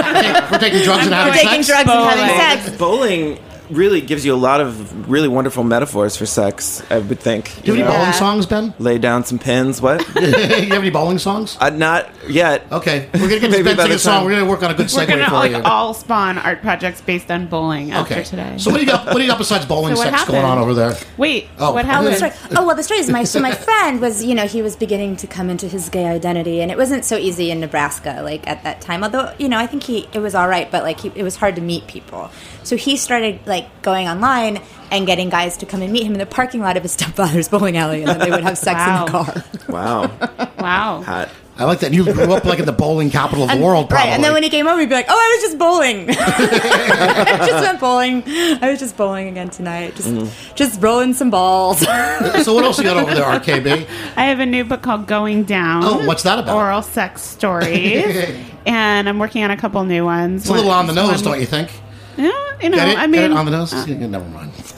taking 0.59 0.81
drugs 0.83 1.07
and 1.07 1.13
having 1.13 1.33
for 1.33 1.39
taking 1.39 1.63
sex? 1.63 1.67
drugs 1.67 1.89
and 1.89 1.99
having 1.99 2.27
Bowling. 2.27 2.39
sex 2.63 2.77
Bowling 2.77 3.39
really 3.69 4.01
gives 4.01 4.25
you 4.25 4.33
a 4.33 4.37
lot 4.37 4.61
of 4.61 5.09
really 5.09 5.27
wonderful 5.27 5.63
metaphors 5.63 6.15
for 6.15 6.25
sex. 6.25 6.83
I 6.89 6.99
would 6.99 7.19
think. 7.19 7.45
Do 7.63 7.71
you 7.73 7.77
have 7.79 7.87
any 7.87 7.93
Yeah. 7.93 7.97
bowling 7.99 8.13
songs, 8.13 8.45
Ben? 8.45 8.73
Lay 8.79 8.97
down 8.97 9.23
some 9.25 9.39
pins. 9.39 9.81
What? 9.81 10.01
you 10.15 10.21
have 10.31 10.71
any 10.71 10.89
bowling 10.89 11.17
songs? 11.19 11.57
uh, 11.59 11.69
not 11.69 12.09
yet. 12.27 12.65
Okay, 12.71 13.09
we're 13.13 13.21
gonna 13.29 13.39
get 13.39 13.51
Maybe 13.51 13.63
Ben 13.63 13.77
by 13.77 13.83
sing 13.83 13.91
a 13.93 13.99
song. 13.99 14.25
We're 14.25 14.31
gonna 14.31 14.45
work 14.49 14.63
on 14.63 14.71
a 14.71 14.73
good 14.73 14.91
We're 14.91 15.03
segue 15.03 15.07
gonna 15.07 15.25
for 15.27 15.33
like 15.35 15.51
you. 15.51 15.61
all 15.63 15.93
spawn 15.93 16.37
art 16.37 16.61
projects 16.61 17.01
based 17.01 17.29
on 17.31 17.47
bowling 17.47 17.91
after 17.91 18.13
okay. 18.15 18.23
today. 18.23 18.55
So 18.57 18.71
what 18.71 18.77
do 18.77 18.83
you 18.85 18.91
got? 18.91 19.05
What 19.07 19.15
do 19.15 19.21
you 19.21 19.27
got 19.27 19.37
besides 19.37 19.65
bowling 19.65 19.95
So 19.95 20.01
what 20.03 20.09
sex 20.11 20.25
going 20.25 20.41
happened? 20.41 20.59
on 20.59 20.63
over 20.63 20.73
there? 20.73 20.95
Wait, 21.17 21.47
Oh. 21.59 21.73
what 21.73 21.85
Oh, 21.85 21.87
Oh, 21.87 21.91
happened? 21.91 22.07
the 22.13 22.15
story. 22.17 22.31
oh 22.57 22.65
well, 22.65 22.75
the 22.75 22.83
story 22.83 22.99
is 22.99 23.09
my 23.09 23.23
so 23.23 23.39
my 23.39 23.51
friend 23.53 23.99
was 24.01 24.23
you 24.23 24.35
know 24.35 24.45
he 24.47 24.61
was 24.61 24.75
beginning 24.75 25.15
to 25.17 25.27
come 25.27 25.49
into 25.49 25.67
his 25.67 25.89
gay 25.89 26.05
identity, 26.05 26.61
and 26.61 26.71
it 26.71 26.77
wasn't 26.77 27.05
so 27.05 27.17
easy 27.17 27.51
in 27.51 27.59
Nebraska 27.59 28.21
like 28.23 28.47
at 28.47 28.63
that 28.63 28.81
time. 28.81 29.03
Although 29.03 29.33
you 29.37 29.49
know 29.49 29.57
I 29.57 29.67
think 29.67 29.83
he 29.83 30.07
it 30.13 30.19
was 30.19 30.35
all 30.35 30.47
right, 30.47 30.69
but 30.71 30.83
like 30.83 30.99
he, 30.99 31.11
it 31.15 31.23
was 31.23 31.35
hard 31.35 31.55
to 31.55 31.61
meet 31.61 31.87
people. 31.87 32.29
So 32.65 32.75
he 32.75 32.97
started 32.97 33.39
like 33.45 33.81
going 33.83 34.07
online 34.07 34.61
and 34.91 35.05
getting 35.07 35.29
guys 35.29 35.57
to 35.57 35.65
come 35.65 35.81
and 35.81 35.93
meet 35.93 36.03
him 36.03 36.13
in 36.13 36.19
the 36.19 36.25
parking 36.25 36.61
lot 36.61 36.77
of 36.77 36.83
his 36.83 36.91
stepfather's 36.97 37.47
bowling 37.47 37.77
alley, 37.77 38.01
and 38.03 38.09
then 38.09 38.19
they 38.19 38.31
would 38.31 38.43
have 38.43 38.57
sex 38.57 38.77
Wow. 38.79 38.99
in 38.99 39.05
the 39.05 39.11
car. 39.11 39.43
Wow. 39.69 40.51
wow. 40.59 41.01
Hot. 41.03 41.29
I 41.57 41.63
like 41.63 41.79
that. 41.79 41.93
You 41.93 42.03
grew 42.03 42.33
up 42.33 42.43
like 42.43 42.59
in 42.59 42.65
the 42.65 42.73
bowling 42.73 43.09
capital 43.09 43.43
of 43.45 43.49
the 43.49 43.55
And- 43.55 43.63
world, 43.63 43.89
probably. 43.89 44.09
Right, 44.09 44.13
and 44.15 44.21
then 44.21 44.33
when 44.33 44.43
he 44.43 44.49
came 44.49 44.67
over, 44.67 44.77
he'd 44.81 44.89
be 44.89 44.95
like, 44.95 45.05
"Oh, 45.07 45.13
I 45.13 45.35
was 45.35 45.41
just 45.43 45.57
bowling. 45.57 46.09
I 46.09 47.47
just 47.47 47.63
went 47.63 47.79
bowling. 47.79 48.23
I 48.61 48.69
was 48.71 48.79
just 48.79 48.97
bowling 48.97 49.29
again 49.29 49.49
tonight. 49.49 49.95
Just, 49.95 50.09
mm-hmm. 50.09 50.55
just 50.55 50.81
rolling 50.81 51.13
some 51.13 51.29
balls." 51.29 51.79
so 51.79 52.53
what 52.53 52.65
else 52.65 52.77
you 52.77 52.83
got 52.83 52.97
over 52.97 53.13
there, 53.15 53.23
RKB? 53.23 53.87
I 54.17 54.25
have 54.25 54.41
a 54.41 54.45
new 54.45 54.65
book 54.65 54.81
called 54.81 55.07
Going 55.07 55.43
Down. 55.45 55.83
Oh, 55.85 56.05
what's 56.05 56.23
that 56.23 56.39
about? 56.39 56.57
Oral 56.57 56.81
sex 56.81 57.21
stories. 57.21 58.03
and 58.65 59.07
I'm 59.07 59.17
working 59.19 59.43
on 59.45 59.51
a 59.51 59.57
couple 59.57 59.81
new 59.85 60.03
ones. 60.03 60.41
It's 60.41 60.49
a 60.49 60.53
little 60.53 60.71
on 60.71 60.87
the 60.87 60.93
nose, 60.93 61.21
don't 61.21 61.39
you 61.39 61.45
think? 61.45 61.71
Yeah, 62.17 62.31
you 62.61 62.69
know, 62.69 62.77
Get 62.77 62.87
it? 62.89 62.97
I 62.97 63.01
Get 63.01 63.09
mean, 63.09 63.21
it 63.23 63.31
on 63.33 63.45
the 63.45 63.51
nose? 63.51 63.73
Yeah, 63.87 64.07
Never 64.07 64.25
mind. 64.29 64.51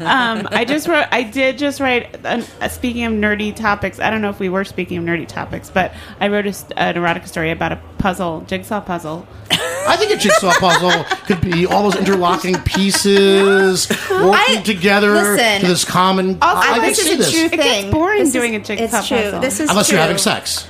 um, 0.00 0.48
I 0.50 0.64
just 0.66 0.88
wrote. 0.88 1.06
I 1.10 1.22
did 1.22 1.58
just 1.58 1.80
write. 1.80 2.24
Uh, 2.24 2.42
speaking 2.68 3.04
of 3.04 3.12
nerdy 3.12 3.54
topics, 3.54 3.98
I 4.00 4.10
don't 4.10 4.22
know 4.22 4.30
if 4.30 4.40
we 4.40 4.48
were 4.48 4.64
speaking 4.64 4.98
of 4.98 5.04
nerdy 5.04 5.26
topics, 5.26 5.70
but 5.70 5.92
I 6.20 6.28
wrote 6.28 6.46
a, 6.46 6.78
an 6.78 6.96
erotic 6.96 7.26
story 7.26 7.50
about 7.50 7.72
a 7.72 7.80
puzzle, 7.98 8.40
jigsaw 8.42 8.80
puzzle. 8.80 9.26
I 9.50 9.96
think 9.96 10.12
a 10.12 10.16
jigsaw 10.16 10.52
puzzle 10.58 11.04
could 11.26 11.40
be 11.40 11.66
all 11.66 11.82
those 11.84 11.96
interlocking 11.96 12.54
pieces 12.62 13.88
working 14.10 14.58
I- 14.58 14.62
together 14.64 15.12
listen. 15.12 15.60
to 15.62 15.66
this 15.66 15.84
common. 15.84 16.38
Also, 16.42 16.68
I, 16.68 16.74
I 16.74 16.80
this 16.88 17.02
can 17.08 17.18
is 17.20 17.26
see 17.28 17.44
a 17.44 17.48
this. 17.48 17.50
true 17.50 17.58
It 17.58 17.62
gets 17.82 17.92
boring 17.92 18.18
This 18.20 18.28
is- 18.28 18.32
doing 18.34 18.54
a 18.56 18.60
jigsaw 18.60 18.98
It's 18.98 19.08
true. 19.08 19.16
puzzle. 19.22 19.40
This 19.40 19.60
is 19.60 19.70
Unless 19.70 19.88
true. 19.88 19.96
you're 19.96 20.02
having 20.02 20.18
sex. 20.18 20.68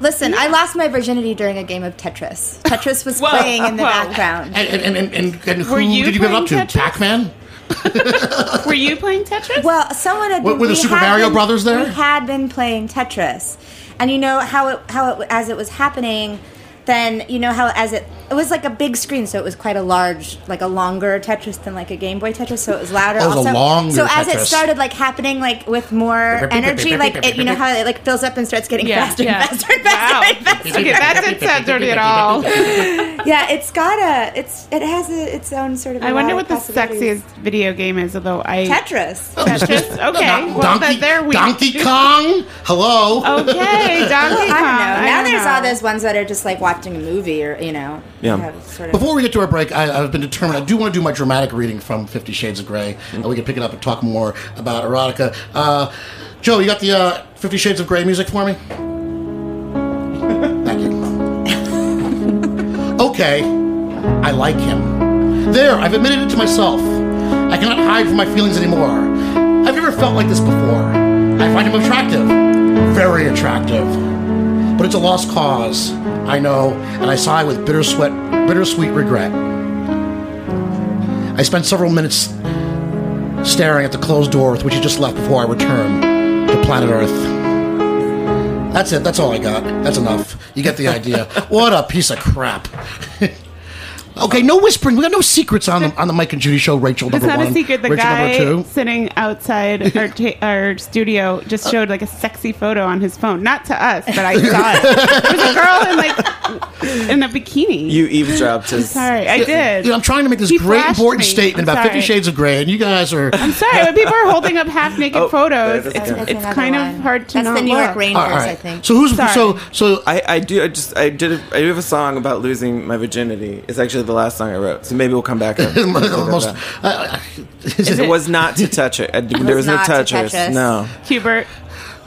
Listen, 0.00 0.34
I 0.34 0.46
lost 0.48 0.76
my 0.76 0.88
virginity 0.88 1.34
during 1.34 1.58
a 1.58 1.62
game 1.64 1.82
of 1.84 1.96
Tetris. 1.96 2.60
Tetris 2.62 3.04
was 3.04 3.20
Whoa, 3.22 3.28
playing 3.30 3.64
in 3.64 3.76
the 3.76 3.82
whoa. 3.82 3.88
background. 3.90 4.54
And, 4.56 4.68
and, 4.82 4.96
and, 4.96 5.14
and, 5.14 5.48
and 5.48 5.62
who 5.62 5.74
Were 5.74 5.80
you 5.80 6.04
did 6.06 6.14
you 6.14 6.20
give 6.20 6.30
it 6.30 6.34
up 6.34 6.46
to? 6.46 6.54
playing 6.54 6.66
Tetris? 6.68 6.80
Pac-Man? 6.80 7.30
Were 8.66 8.74
you 8.74 8.96
playing 8.96 9.24
Tetris? 9.24 9.62
Well, 9.62 9.92
someone 9.94 10.30
had 10.30 10.42
Were- 10.44 10.54
were 10.56 10.66
the 10.66 10.72
we 10.72 10.74
Super 10.76 10.96
had 10.96 11.08
Mario 11.08 11.26
been- 11.26 11.32
Brothers 11.34 11.64
there? 11.64 11.84
We 11.84 11.90
had 11.90 12.26
been 12.26 12.48
playing 12.48 12.88
Tetris, 12.88 13.56
and 14.00 14.10
you 14.10 14.18
know 14.18 14.40
how 14.40 14.68
it 14.68 14.80
how 14.88 15.20
it 15.20 15.26
as 15.30 15.48
it 15.48 15.56
was 15.56 15.68
happening. 15.68 16.40
Then 16.86 17.24
you 17.28 17.38
know 17.38 17.52
how 17.52 17.70
as 17.76 17.92
it 17.92 18.04
it 18.30 18.34
was 18.34 18.50
like 18.50 18.64
a 18.64 18.70
big 18.70 18.96
screen, 18.96 19.26
so 19.26 19.38
it 19.38 19.44
was 19.44 19.56
quite 19.56 19.76
a 19.76 19.82
large, 19.82 20.38
like 20.46 20.60
a 20.60 20.66
longer 20.66 21.18
Tetris 21.18 21.62
than 21.64 21.74
like 21.74 21.90
a 21.90 21.96
Game 21.96 22.18
Boy 22.20 22.32
Tetris, 22.32 22.58
so 22.58 22.76
it 22.76 22.80
was 22.80 22.92
louder. 22.92 23.18
Oh, 23.20 23.28
was 23.28 23.36
also. 23.38 23.52
longer 23.52 23.92
so 23.92 24.06
as 24.08 24.28
it 24.28 24.38
started 24.40 24.78
like 24.78 24.92
happening 24.92 25.40
like 25.40 25.66
with 25.66 25.90
more 25.90 26.48
energy, 26.52 26.96
like 26.96 27.16
it, 27.16 27.36
you 27.36 27.44
know 27.44 27.56
how 27.56 27.68
it 27.74 27.84
like 27.84 28.04
fills 28.04 28.22
up 28.22 28.36
and 28.36 28.46
starts 28.46 28.68
getting 28.68 28.86
yeah, 28.86 29.06
faster 29.06 29.24
yeah. 29.24 29.40
and 29.40 29.50
faster 29.50 29.72
and 29.72 29.82
faster 29.82 30.14
Wow. 30.14 30.22
and 30.24 30.46
faster. 30.46 30.68
Okay, 30.80 30.92
that 30.92 31.22
didn't 31.24 31.40
sound 31.40 31.66
dirty 31.66 31.90
at 31.90 31.98
all. 31.98 32.44
Yeah, 33.26 33.50
it's 33.50 33.70
got 33.70 33.98
a 33.98 34.38
it's 34.38 34.66
it 34.72 34.80
has 34.80 35.10
a, 35.10 35.34
its 35.34 35.52
own 35.52 35.76
sort 35.76 35.96
of. 35.96 36.02
I 36.02 36.12
wonder 36.14 36.34
what 36.34 36.48
the 36.48 36.54
sexiest 36.54 37.20
video 37.36 37.74
game 37.74 37.98
is, 37.98 38.16
although 38.16 38.40
I 38.44 38.66
Tetris. 38.66 39.34
Tetris. 39.44 39.90
Okay, 40.10 40.44
well 40.46 40.62
Donkey, 40.62 40.86
then 40.86 41.00
there 41.00 41.22
we 41.22 41.32
Donkey 41.32 41.72
Kong? 41.82 42.44
Hello? 42.64 43.18
Okay, 43.40 44.08
Donkey 44.08 44.48
Kong. 44.48 44.50
I 44.50 44.60
don't 44.60 44.78
know. 44.78 45.06
Now 45.06 45.22
don't 45.22 45.32
there's 45.32 45.44
know. 45.44 45.50
all 45.50 45.62
those 45.62 45.82
ones 45.82 46.02
that 46.02 46.16
are 46.16 46.24
just 46.24 46.44
like 46.46 46.60
watching 46.60 46.96
a 46.96 46.98
movie 46.98 47.44
or 47.44 47.60
you 47.60 47.72
know. 47.72 48.02
Yeah. 48.20 48.36
have 48.36 48.62
Sort 48.64 48.88
of, 48.88 48.92
Before 48.92 49.14
we 49.14 49.22
get 49.22 49.32
to 49.32 49.40
our 49.40 49.46
break, 49.46 49.72
I, 49.72 50.02
I've 50.02 50.12
been 50.12 50.20
determined. 50.20 50.62
I 50.62 50.66
do 50.66 50.76
want 50.76 50.92
to 50.92 50.98
do 50.98 51.02
my 51.02 51.12
dramatic 51.12 51.52
reading 51.52 51.80
from 51.80 52.06
Fifty 52.06 52.32
Shades 52.32 52.60
of 52.60 52.66
Grey, 52.66 52.96
and 53.12 53.24
we 53.24 53.34
can 53.34 53.44
pick 53.44 53.56
it 53.56 53.62
up 53.62 53.72
and 53.72 53.80
talk 53.80 54.02
more 54.02 54.34
about 54.56 54.84
erotica. 54.84 55.34
Uh, 55.54 55.92
Joe, 56.40 56.58
you 56.58 56.66
got 56.66 56.80
the 56.80 56.92
uh, 56.92 57.22
Fifty 57.34 57.56
Shades 57.56 57.80
of 57.80 57.86
Grey 57.86 58.04
music 58.04 58.28
for 58.28 58.44
me? 58.44 58.54
Thank 60.64 60.80
you. 60.82 60.90
okay, 63.06 63.42
I 64.22 64.30
like 64.30 64.56
him. 64.56 65.52
There, 65.52 65.74
I've 65.76 65.94
admitted 65.94 66.20
it 66.20 66.30
to 66.30 66.36
myself. 66.36 66.80
I 66.80 67.56
cannot 67.56 67.78
hide 67.78 68.06
from 68.06 68.16
my 68.16 68.26
feelings 68.26 68.56
anymore. 68.56 68.90
I've 68.90 69.74
never 69.74 69.92
felt 69.92 70.14
like 70.14 70.28
this 70.28 70.40
before. 70.40 70.84
I 70.84 71.52
find 71.54 71.68
him 71.68 71.80
attractive, 71.80 72.26
very 72.94 73.28
attractive 73.28 73.86
but 74.80 74.86
it's 74.86 74.94
a 74.94 74.98
lost 74.98 75.28
cause. 75.28 75.92
I 76.30 76.38
know, 76.38 76.74
and 76.74 77.10
I 77.10 77.16
sigh 77.16 77.42
with 77.42 77.66
bittersweet, 77.66 78.12
bittersweet 78.46 78.92
regret. 78.92 79.32
I 81.36 81.42
spent 81.42 81.66
several 81.66 81.90
minutes 81.90 82.26
staring 83.42 83.84
at 83.84 83.90
the 83.90 83.98
closed 83.98 84.30
door 84.30 84.52
with 84.52 84.62
which 84.62 84.74
he 84.74 84.80
just 84.80 85.00
left 85.00 85.16
before 85.16 85.42
I 85.42 85.46
return 85.46 86.46
to 86.46 86.62
planet 86.62 86.88
Earth. 86.88 87.10
That's 88.72 88.92
it. 88.92 89.02
That's 89.02 89.18
all 89.18 89.32
I 89.32 89.38
got. 89.38 89.64
That's 89.82 89.98
enough. 89.98 90.36
You 90.54 90.62
get 90.62 90.76
the 90.76 90.86
idea. 90.86 91.24
what 91.48 91.72
a 91.72 91.82
piece 91.82 92.10
of 92.10 92.20
crap. 92.20 92.68
okay, 94.20 94.42
no 94.42 94.58
whispering. 94.58 94.96
We 94.96 95.02
got 95.02 95.12
no 95.12 95.20
secrets 95.20 95.68
on 95.68 95.82
the 95.82 95.94
on 95.96 96.06
the 96.08 96.14
Mike 96.14 96.32
and 96.32 96.40
Judy 96.42 96.58
show. 96.58 96.76
Rachel 96.76 97.08
It's 97.08 97.14
number 97.14 97.26
not 97.28 97.38
one. 97.38 97.46
a 97.48 97.52
secret. 97.52 97.82
The 97.82 97.90
Rachel 97.90 98.04
guy 98.04 98.38
number 98.38 98.62
two. 98.62 98.68
sitting 98.70 99.10
outside 99.16 99.96
our, 99.96 100.08
ta- 100.08 100.36
our 100.42 100.78
studio 100.78 101.40
just 101.42 101.70
showed 101.70 101.88
like 101.88 102.02
a 102.02 102.06
sexy 102.06 102.52
photo 102.52 102.84
on 102.84 103.00
his 103.00 103.16
phone. 103.16 103.42
Not 103.42 103.64
to 103.66 103.82
us, 103.84 104.04
but 104.06 104.18
I 104.18 104.34
saw 104.36 104.72
it. 104.74 105.24
It 105.24 105.36
was 105.36 105.50
a 105.50 105.54
girl 105.54 105.90
in 105.90 105.96
like 105.96 107.10
in 107.10 107.22
a 107.22 107.28
bikini. 107.28 107.90
You 107.90 108.06
eavesdropped 108.06 108.70
his. 108.70 108.90
Sorry, 108.90 109.28
I 109.28 109.44
did. 109.44 109.84
You 109.84 109.90
know, 109.90 109.96
I'm 109.96 110.02
trying 110.02 110.24
to 110.24 110.30
make 110.30 110.38
this 110.38 110.48
He 110.50 110.58
great 110.58 110.80
flashed 110.80 110.98
important 110.98 111.20
me. 111.26 111.30
statement 111.30 111.68
I'm 111.68 111.74
about 111.74 111.82
Fifty 111.84 112.00
sorry. 112.00 112.16
Shades 112.18 112.28
of 112.28 112.34
Grey, 112.34 112.60
and 112.60 112.70
you 112.70 112.78
guys 112.78 113.12
are. 113.12 113.30
I'm 113.34 113.52
sorry, 113.52 113.84
when 113.84 113.94
people 113.94 114.14
are 114.14 114.30
holding 114.30 114.56
up 114.56 114.66
half 114.66 114.98
naked 114.98 115.16
Oh, 115.20 115.28
photos, 115.28 115.84
that's 115.84 115.96
it's. 115.96 116.10
That's 116.10 116.20
it's 116.22 116.30
another 116.40 116.54
kind 116.54 116.74
one. 116.74 116.94
of 116.96 117.00
hard 117.00 117.28
to 117.28 117.34
That's 117.34 117.44
not 117.44 117.54
the 117.56 117.62
New 117.62 117.76
York 117.76 117.88
look. 117.88 117.96
Rangers, 117.96 118.22
All 118.22 118.30
right. 118.30 118.48
I 118.50 118.54
think. 118.54 118.84
So 118.84 118.94
who's 118.94 119.14
Sorry. 119.16 119.32
so 119.32 119.58
so? 119.72 120.02
I, 120.06 120.22
I 120.26 120.38
do 120.40 120.62
I 120.62 120.68
just 120.68 120.96
I 120.96 121.10
did 121.10 121.32
a, 121.32 121.42
I 121.54 121.60
do 121.60 121.66
have 121.68 121.78
a 121.78 121.82
song 121.82 122.16
about 122.16 122.40
losing 122.40 122.86
my 122.86 122.96
virginity. 122.96 123.62
It's 123.68 123.78
actually 123.78 124.04
the 124.10 124.16
last 124.16 124.36
song 124.36 124.50
I 124.50 124.56
wrote, 124.58 124.86
so 124.86 124.94
maybe 124.94 125.12
we'll 125.14 125.22
come 125.22 125.38
back. 125.38 125.58
and- 125.58 125.76
Almost, 125.78 126.54
uh, 126.82 127.18
it 127.64 127.98
it- 128.00 128.08
was 128.08 128.28
not 128.28 128.56
to 128.56 128.68
touch 128.68 129.00
it. 129.00 129.10
I, 129.14 129.20
there 129.20 129.56
was 129.56 129.66
no 129.66 129.76
not 129.76 129.86
to 129.86 129.92
touchers. 129.92 130.32
touch 130.32 130.48
us. 130.48 130.54
No, 130.54 130.86
Hubert. 131.04 131.46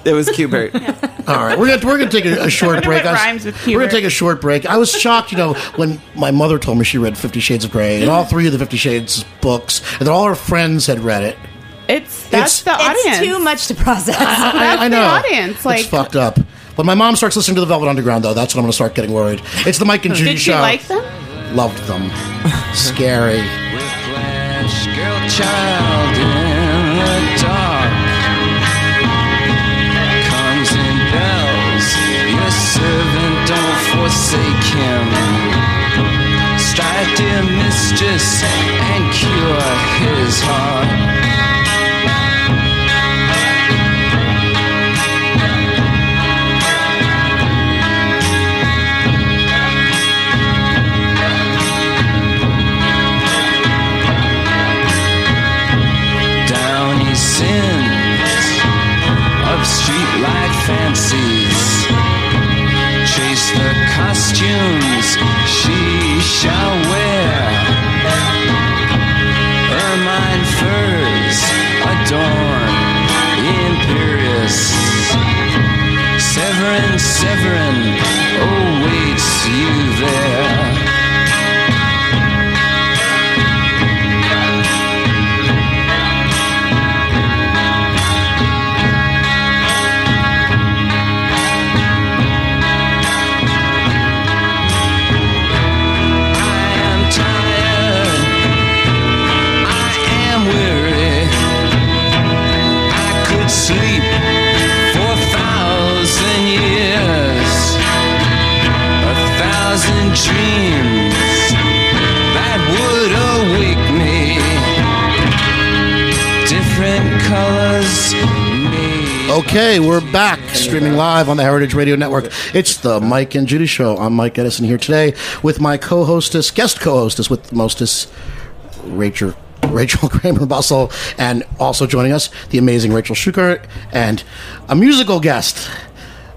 it 0.06 0.14
was 0.14 0.30
Cubert. 0.30 0.74
All 1.28 1.36
right, 1.38 1.58
we're 1.58 1.68
gonna 1.68 1.86
we're 1.88 1.98
gonna 1.98 2.12
take 2.12 2.26
a, 2.26 2.44
a 2.46 2.50
short 2.50 2.84
break. 2.84 3.04
was- 3.04 3.46
we're 3.66 3.80
gonna 3.80 3.90
take 3.92 4.04
a 4.04 4.10
short 4.10 4.42
break. 4.42 4.66
I 4.66 4.78
was 4.78 4.92
shocked, 4.92 5.32
you 5.32 5.38
know, 5.38 5.54
when 5.78 6.02
my 6.16 6.32
mother 6.32 6.60
told 6.60 6.78
me 6.78 6.84
she 6.84 6.98
read 6.98 7.18
Fifty 7.18 7.40
Shades 7.40 7.64
of 7.66 7.72
Grey, 7.72 8.02
and 8.02 8.10
all 8.10 8.26
three 8.26 8.46
of 8.46 8.52
the 8.54 8.60
Fifty 8.60 8.78
Shades 8.78 9.24
books, 9.42 9.82
and 10.00 10.08
that 10.08 10.12
all 10.12 10.26
her 10.26 10.36
friends 10.36 10.88
had 10.88 11.00
read 11.00 11.24
it. 11.24 11.38
It's 11.88 12.28
that's 12.30 12.62
It's- 12.62 12.64
the 12.64 12.72
audience. 12.84 13.18
It's 13.20 13.28
too 13.28 13.40
much 13.40 13.68
to 13.68 13.76
process. 13.76 14.18
That's 14.20 14.56
I, 14.56 14.86
I 14.86 14.90
the 14.90 14.96
know. 14.96 15.04
audience. 15.04 15.66
Like, 15.66 15.82
it's 15.82 15.90
fucked 15.90 16.16
up. 16.16 16.38
When 16.76 16.88
my 16.88 16.96
mom 16.96 17.16
starts 17.16 17.36
listening 17.36 17.56
to 17.56 17.62
the 17.62 17.68
Velvet 17.68 17.88
Underground, 17.88 18.24
though, 18.24 18.34
that's 18.34 18.56
when 18.56 18.62
I'm 18.62 18.64
gonna 18.66 18.74
start 18.74 18.96
getting 18.96 19.12
worried. 19.14 19.42
It's 19.68 19.78
the 19.78 19.86
Mike 19.86 20.06
and 20.06 20.16
Judy 20.16 20.32
did 20.32 20.40
she 20.40 20.52
show. 20.52 20.60
like 20.60 20.82
them? 20.88 21.04
Loved 21.54 21.86
them. 21.88 22.10
Scary. 22.74 23.44
Girl 24.96 25.20
child 25.30 26.18
in 26.18 26.32
the 27.00 27.18
dark. 27.42 27.94
Comes 30.30 30.72
bells, 31.14 31.88
your 32.34 32.52
servant 32.74 33.38
don't 33.48 33.82
forsake 33.94 34.66
him. 34.74 35.34
Dear 37.16 37.44
mistress 37.44 38.42
and 38.44 39.14
cure 39.14 39.62
his 40.00 40.42
heart. 40.42 40.93
Okay, 119.34 119.80
we're 119.80 120.00
back 120.12 120.38
streaming 120.50 120.94
live 120.94 121.28
on 121.28 121.38
the 121.38 121.44
Heritage 121.44 121.74
Radio 121.74 121.96
Network. 121.96 122.32
It's 122.54 122.78
the 122.78 123.00
Mike 123.00 123.34
and 123.34 123.48
Judy 123.48 123.66
Show. 123.66 123.98
I'm 123.98 124.14
Mike 124.14 124.38
Edison 124.38 124.64
here 124.64 124.78
today 124.78 125.16
with 125.42 125.60
my 125.60 125.76
co-hostess, 125.76 126.52
guest 126.52 126.80
co-hostess 126.80 127.32
with 127.32 127.46
the 127.46 127.56
mostess, 127.56 128.14
Rachel. 128.84 129.34
Rachel 129.70 130.08
Kramer 130.12 130.46
Bussel, 130.46 130.94
and 131.18 131.42
also 131.60 131.88
joining 131.88 132.12
us, 132.12 132.30
the 132.52 132.60
amazing 132.60 132.94
Rachel 132.94 133.16
Shukert, 133.16 133.66
and 133.92 134.24
a 134.70 134.76
musical 134.76 135.20
guest, 135.20 135.68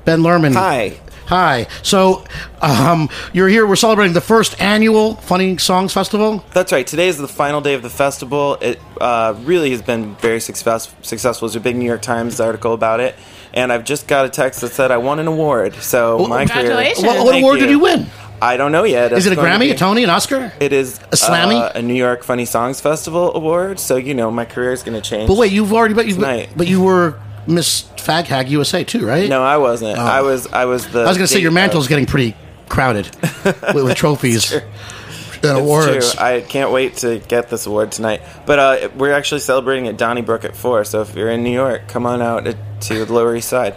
Ben 0.06 0.20
Lerman. 0.20 0.54
Hi. 0.54 0.98
Hi. 1.26 1.66
So, 1.82 2.24
um, 2.60 3.08
you're 3.32 3.48
here. 3.48 3.66
We're 3.66 3.74
celebrating 3.76 4.14
the 4.14 4.20
first 4.20 4.60
annual 4.60 5.14
Funny 5.16 5.58
Songs 5.58 5.92
Festival. 5.92 6.44
That's 6.52 6.70
right. 6.72 6.86
Today 6.86 7.08
is 7.08 7.18
the 7.18 7.26
final 7.26 7.60
day 7.60 7.74
of 7.74 7.82
the 7.82 7.90
festival. 7.90 8.54
It 8.60 8.80
uh, 9.00 9.34
really 9.40 9.70
has 9.72 9.82
been 9.82 10.14
very 10.16 10.38
success- 10.40 10.94
successful. 11.02 11.48
There's 11.48 11.56
a 11.56 11.60
big 11.60 11.74
New 11.76 11.84
York 11.86 12.02
Times 12.02 12.38
article 12.38 12.74
about 12.74 13.00
it, 13.00 13.16
and 13.52 13.72
I've 13.72 13.84
just 13.84 14.06
got 14.06 14.24
a 14.24 14.28
text 14.28 14.60
that 14.60 14.70
said 14.70 14.92
I 14.92 14.98
won 14.98 15.18
an 15.18 15.26
award. 15.26 15.74
So 15.74 16.26
my 16.28 16.44
congratulations. 16.46 17.00
career. 17.00 17.14
What, 17.16 17.24
what 17.24 17.30
Thank 17.32 17.42
award 17.42 17.58
did 17.58 17.70
you 17.70 17.80
win? 17.80 18.06
I 18.40 18.56
don't 18.56 18.70
know 18.70 18.84
yet. 18.84 19.12
Is 19.12 19.26
it 19.26 19.32
a 19.32 19.40
Grammy, 19.40 19.72
a 19.72 19.74
Tony, 19.74 20.04
an 20.04 20.10
Oscar? 20.10 20.52
It 20.60 20.72
is 20.72 20.98
A 20.98 21.16
Slammy? 21.16 21.58
uh, 21.60 21.72
a 21.74 21.82
New 21.82 21.94
York 21.94 22.22
Funny 22.22 22.44
Songs 22.44 22.80
Festival 22.80 23.34
award. 23.34 23.80
So 23.80 23.96
you 23.96 24.14
know 24.14 24.30
my 24.30 24.44
career 24.44 24.72
is 24.72 24.82
going 24.84 25.00
to 25.00 25.06
change. 25.08 25.26
But 25.26 25.38
wait, 25.38 25.50
you've 25.52 25.72
already, 25.72 25.94
but 25.94 26.06
you, 26.06 26.14
Tonight. 26.14 26.50
but 26.54 26.68
you 26.68 26.82
were 26.82 27.18
Miss 27.46 27.82
Fag 28.06 28.24
Hag 28.24 28.48
USA 28.50 28.84
too, 28.84 29.04
right? 29.06 29.28
no, 29.28 29.42
I 29.42 29.56
wasn't. 29.58 29.98
Oh. 29.98 30.02
I 30.02 30.20
was. 30.22 30.46
I 30.46 30.64
was 30.66 30.86
the. 30.88 31.00
I 31.00 31.08
was 31.08 31.16
going 31.16 31.26
to 31.26 31.32
say 31.32 31.40
your 31.40 31.50
date 31.50 31.54
mantle's 31.54 31.84
of- 31.86 31.88
getting 31.90 32.06
pretty 32.06 32.36
crowded 32.68 33.06
with, 33.44 33.74
with 33.84 33.94
trophies 33.96 34.52
and 34.52 34.62
It's 35.36 35.44
awards. 35.46 36.14
true. 36.14 36.22
I 36.24 36.40
can't 36.40 36.70
wait 36.72 36.96
to 36.98 37.18
get 37.18 37.48
this 37.50 37.66
award 37.66 37.92
tonight. 37.92 38.22
But 38.46 38.58
uh, 38.58 38.88
we're 38.96 39.12
actually 39.12 39.40
celebrating 39.40 39.86
at 39.88 39.96
Donnybrook 39.96 40.44
at 40.44 40.56
four. 40.56 40.84
So 40.84 41.02
if 41.02 41.14
you're 41.14 41.30
in 41.30 41.42
New 41.44 41.52
York, 41.52 41.88
come 41.88 42.06
on 42.06 42.22
out 42.22 42.44
to 42.82 43.04
the 43.04 43.12
Lower 43.12 43.36
East 43.36 43.48
Side. 43.48 43.74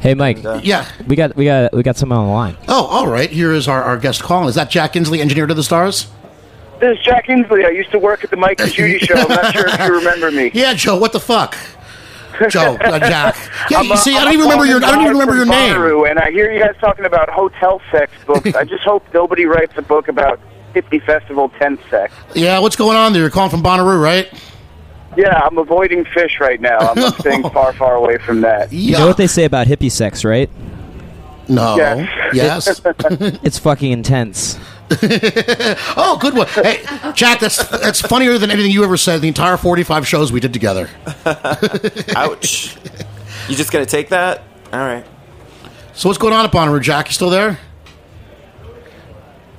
Hey, 0.00 0.14
Mike. 0.14 0.44
uh, 0.44 0.60
yeah. 0.62 0.86
We 1.06 1.16
got 1.16 1.34
we 1.36 1.44
got 1.46 1.72
we 1.72 1.82
got 1.82 1.96
someone 1.96 2.18
on 2.18 2.26
the 2.26 2.32
line. 2.32 2.56
Oh, 2.68 2.84
all 2.86 3.06
right. 3.06 3.30
Here 3.30 3.52
is 3.52 3.68
our, 3.68 3.82
our 3.82 3.96
guest 3.96 4.22
calling. 4.22 4.48
Is 4.48 4.54
that 4.56 4.68
Jack 4.70 4.92
Inslee, 4.94 5.20
engineer 5.20 5.46
to 5.46 5.54
the 5.54 5.62
stars? 5.62 6.08
This 6.80 6.98
is 6.98 7.04
Jack 7.04 7.28
Inslee. 7.28 7.64
I 7.64 7.70
used 7.70 7.90
to 7.92 7.98
work 7.98 8.24
at 8.24 8.30
the 8.30 8.36
Mike 8.36 8.60
and 8.60 8.70
Judy 8.70 8.98
show. 9.06 9.14
I'm 9.14 9.28
not 9.28 9.54
sure 9.54 9.66
if 9.68 9.78
you 9.80 9.94
remember 9.96 10.30
me. 10.30 10.50
Yeah, 10.52 10.74
Joe. 10.74 10.98
What 10.98 11.12
the 11.12 11.20
fuck? 11.20 11.56
Joe, 12.48 12.76
uh, 12.80 12.98
Jack. 12.98 13.36
Yeah, 13.70 13.78
I'm 13.78 13.86
you 13.86 13.92
a- 13.92 13.96
see, 13.96 14.14
I 14.14 14.18
I'm 14.18 14.24
don't 14.24 14.32
even 14.34 14.44
remember 14.46 14.66
your. 14.66 14.84
I 14.84 14.90
don't 14.90 15.00
even 15.02 15.12
remember 15.12 15.34
your 15.36 15.46
name. 15.46 15.74
Bonnaroo, 15.74 16.10
And 16.10 16.18
I 16.18 16.30
hear 16.30 16.52
you 16.52 16.60
guys 16.60 16.74
talking 16.80 17.04
about 17.04 17.28
hotel 17.30 17.80
sex 17.90 18.12
books. 18.26 18.54
I 18.54 18.64
just 18.64 18.84
hope 18.84 19.04
nobody 19.14 19.44
writes 19.46 19.72
a 19.76 19.82
book 19.82 20.08
about 20.08 20.40
hippie 20.74 21.04
festival 21.04 21.48
tent 21.50 21.80
sex. 21.90 22.12
Yeah, 22.34 22.58
what's 22.58 22.76
going 22.76 22.96
on 22.96 23.12
there? 23.12 23.22
You're 23.22 23.30
calling 23.30 23.50
from 23.50 23.62
Bonnaroo, 23.62 24.02
right? 24.02 24.28
Yeah, 25.16 25.40
I'm 25.44 25.58
avoiding 25.58 26.04
fish 26.06 26.40
right 26.40 26.60
now. 26.60 26.78
I'm 26.78 27.12
staying 27.20 27.42
far, 27.50 27.72
far 27.74 27.94
away 27.94 28.18
from 28.18 28.40
that. 28.40 28.72
Yeah. 28.72 28.78
You 28.92 28.98
know 28.98 29.06
what 29.06 29.16
they 29.16 29.28
say 29.28 29.44
about 29.44 29.68
hippie 29.68 29.92
sex, 29.92 30.24
right? 30.24 30.50
no. 31.48 31.76
Yes. 31.76 32.34
Yes. 32.34 32.80
It's 33.44 33.58
fucking 33.58 33.92
intense. 33.92 34.58
oh, 35.96 36.18
good 36.20 36.34
one. 36.34 36.46
Hey, 36.48 36.84
Jack. 37.14 37.40
That's 37.40 37.66
that's 37.68 38.00
funnier 38.00 38.38
than 38.38 38.50
anything 38.50 38.70
you 38.70 38.84
ever 38.84 38.96
said. 38.96 39.20
The 39.20 39.28
entire 39.28 39.56
45 39.56 40.06
shows 40.06 40.32
we 40.32 40.40
did 40.40 40.52
together. 40.52 40.88
Ouch. 42.16 42.76
you 43.48 43.56
just 43.56 43.72
gonna 43.72 43.86
take 43.86 44.10
that? 44.10 44.42
All 44.72 44.80
right. 44.80 45.04
So 45.94 46.08
what's 46.08 46.18
going 46.18 46.34
on 46.34 46.44
at 46.44 46.52
Bonnaroo, 46.52 46.82
Jack? 46.82 47.08
You 47.08 47.12
still 47.12 47.30
there? 47.30 47.58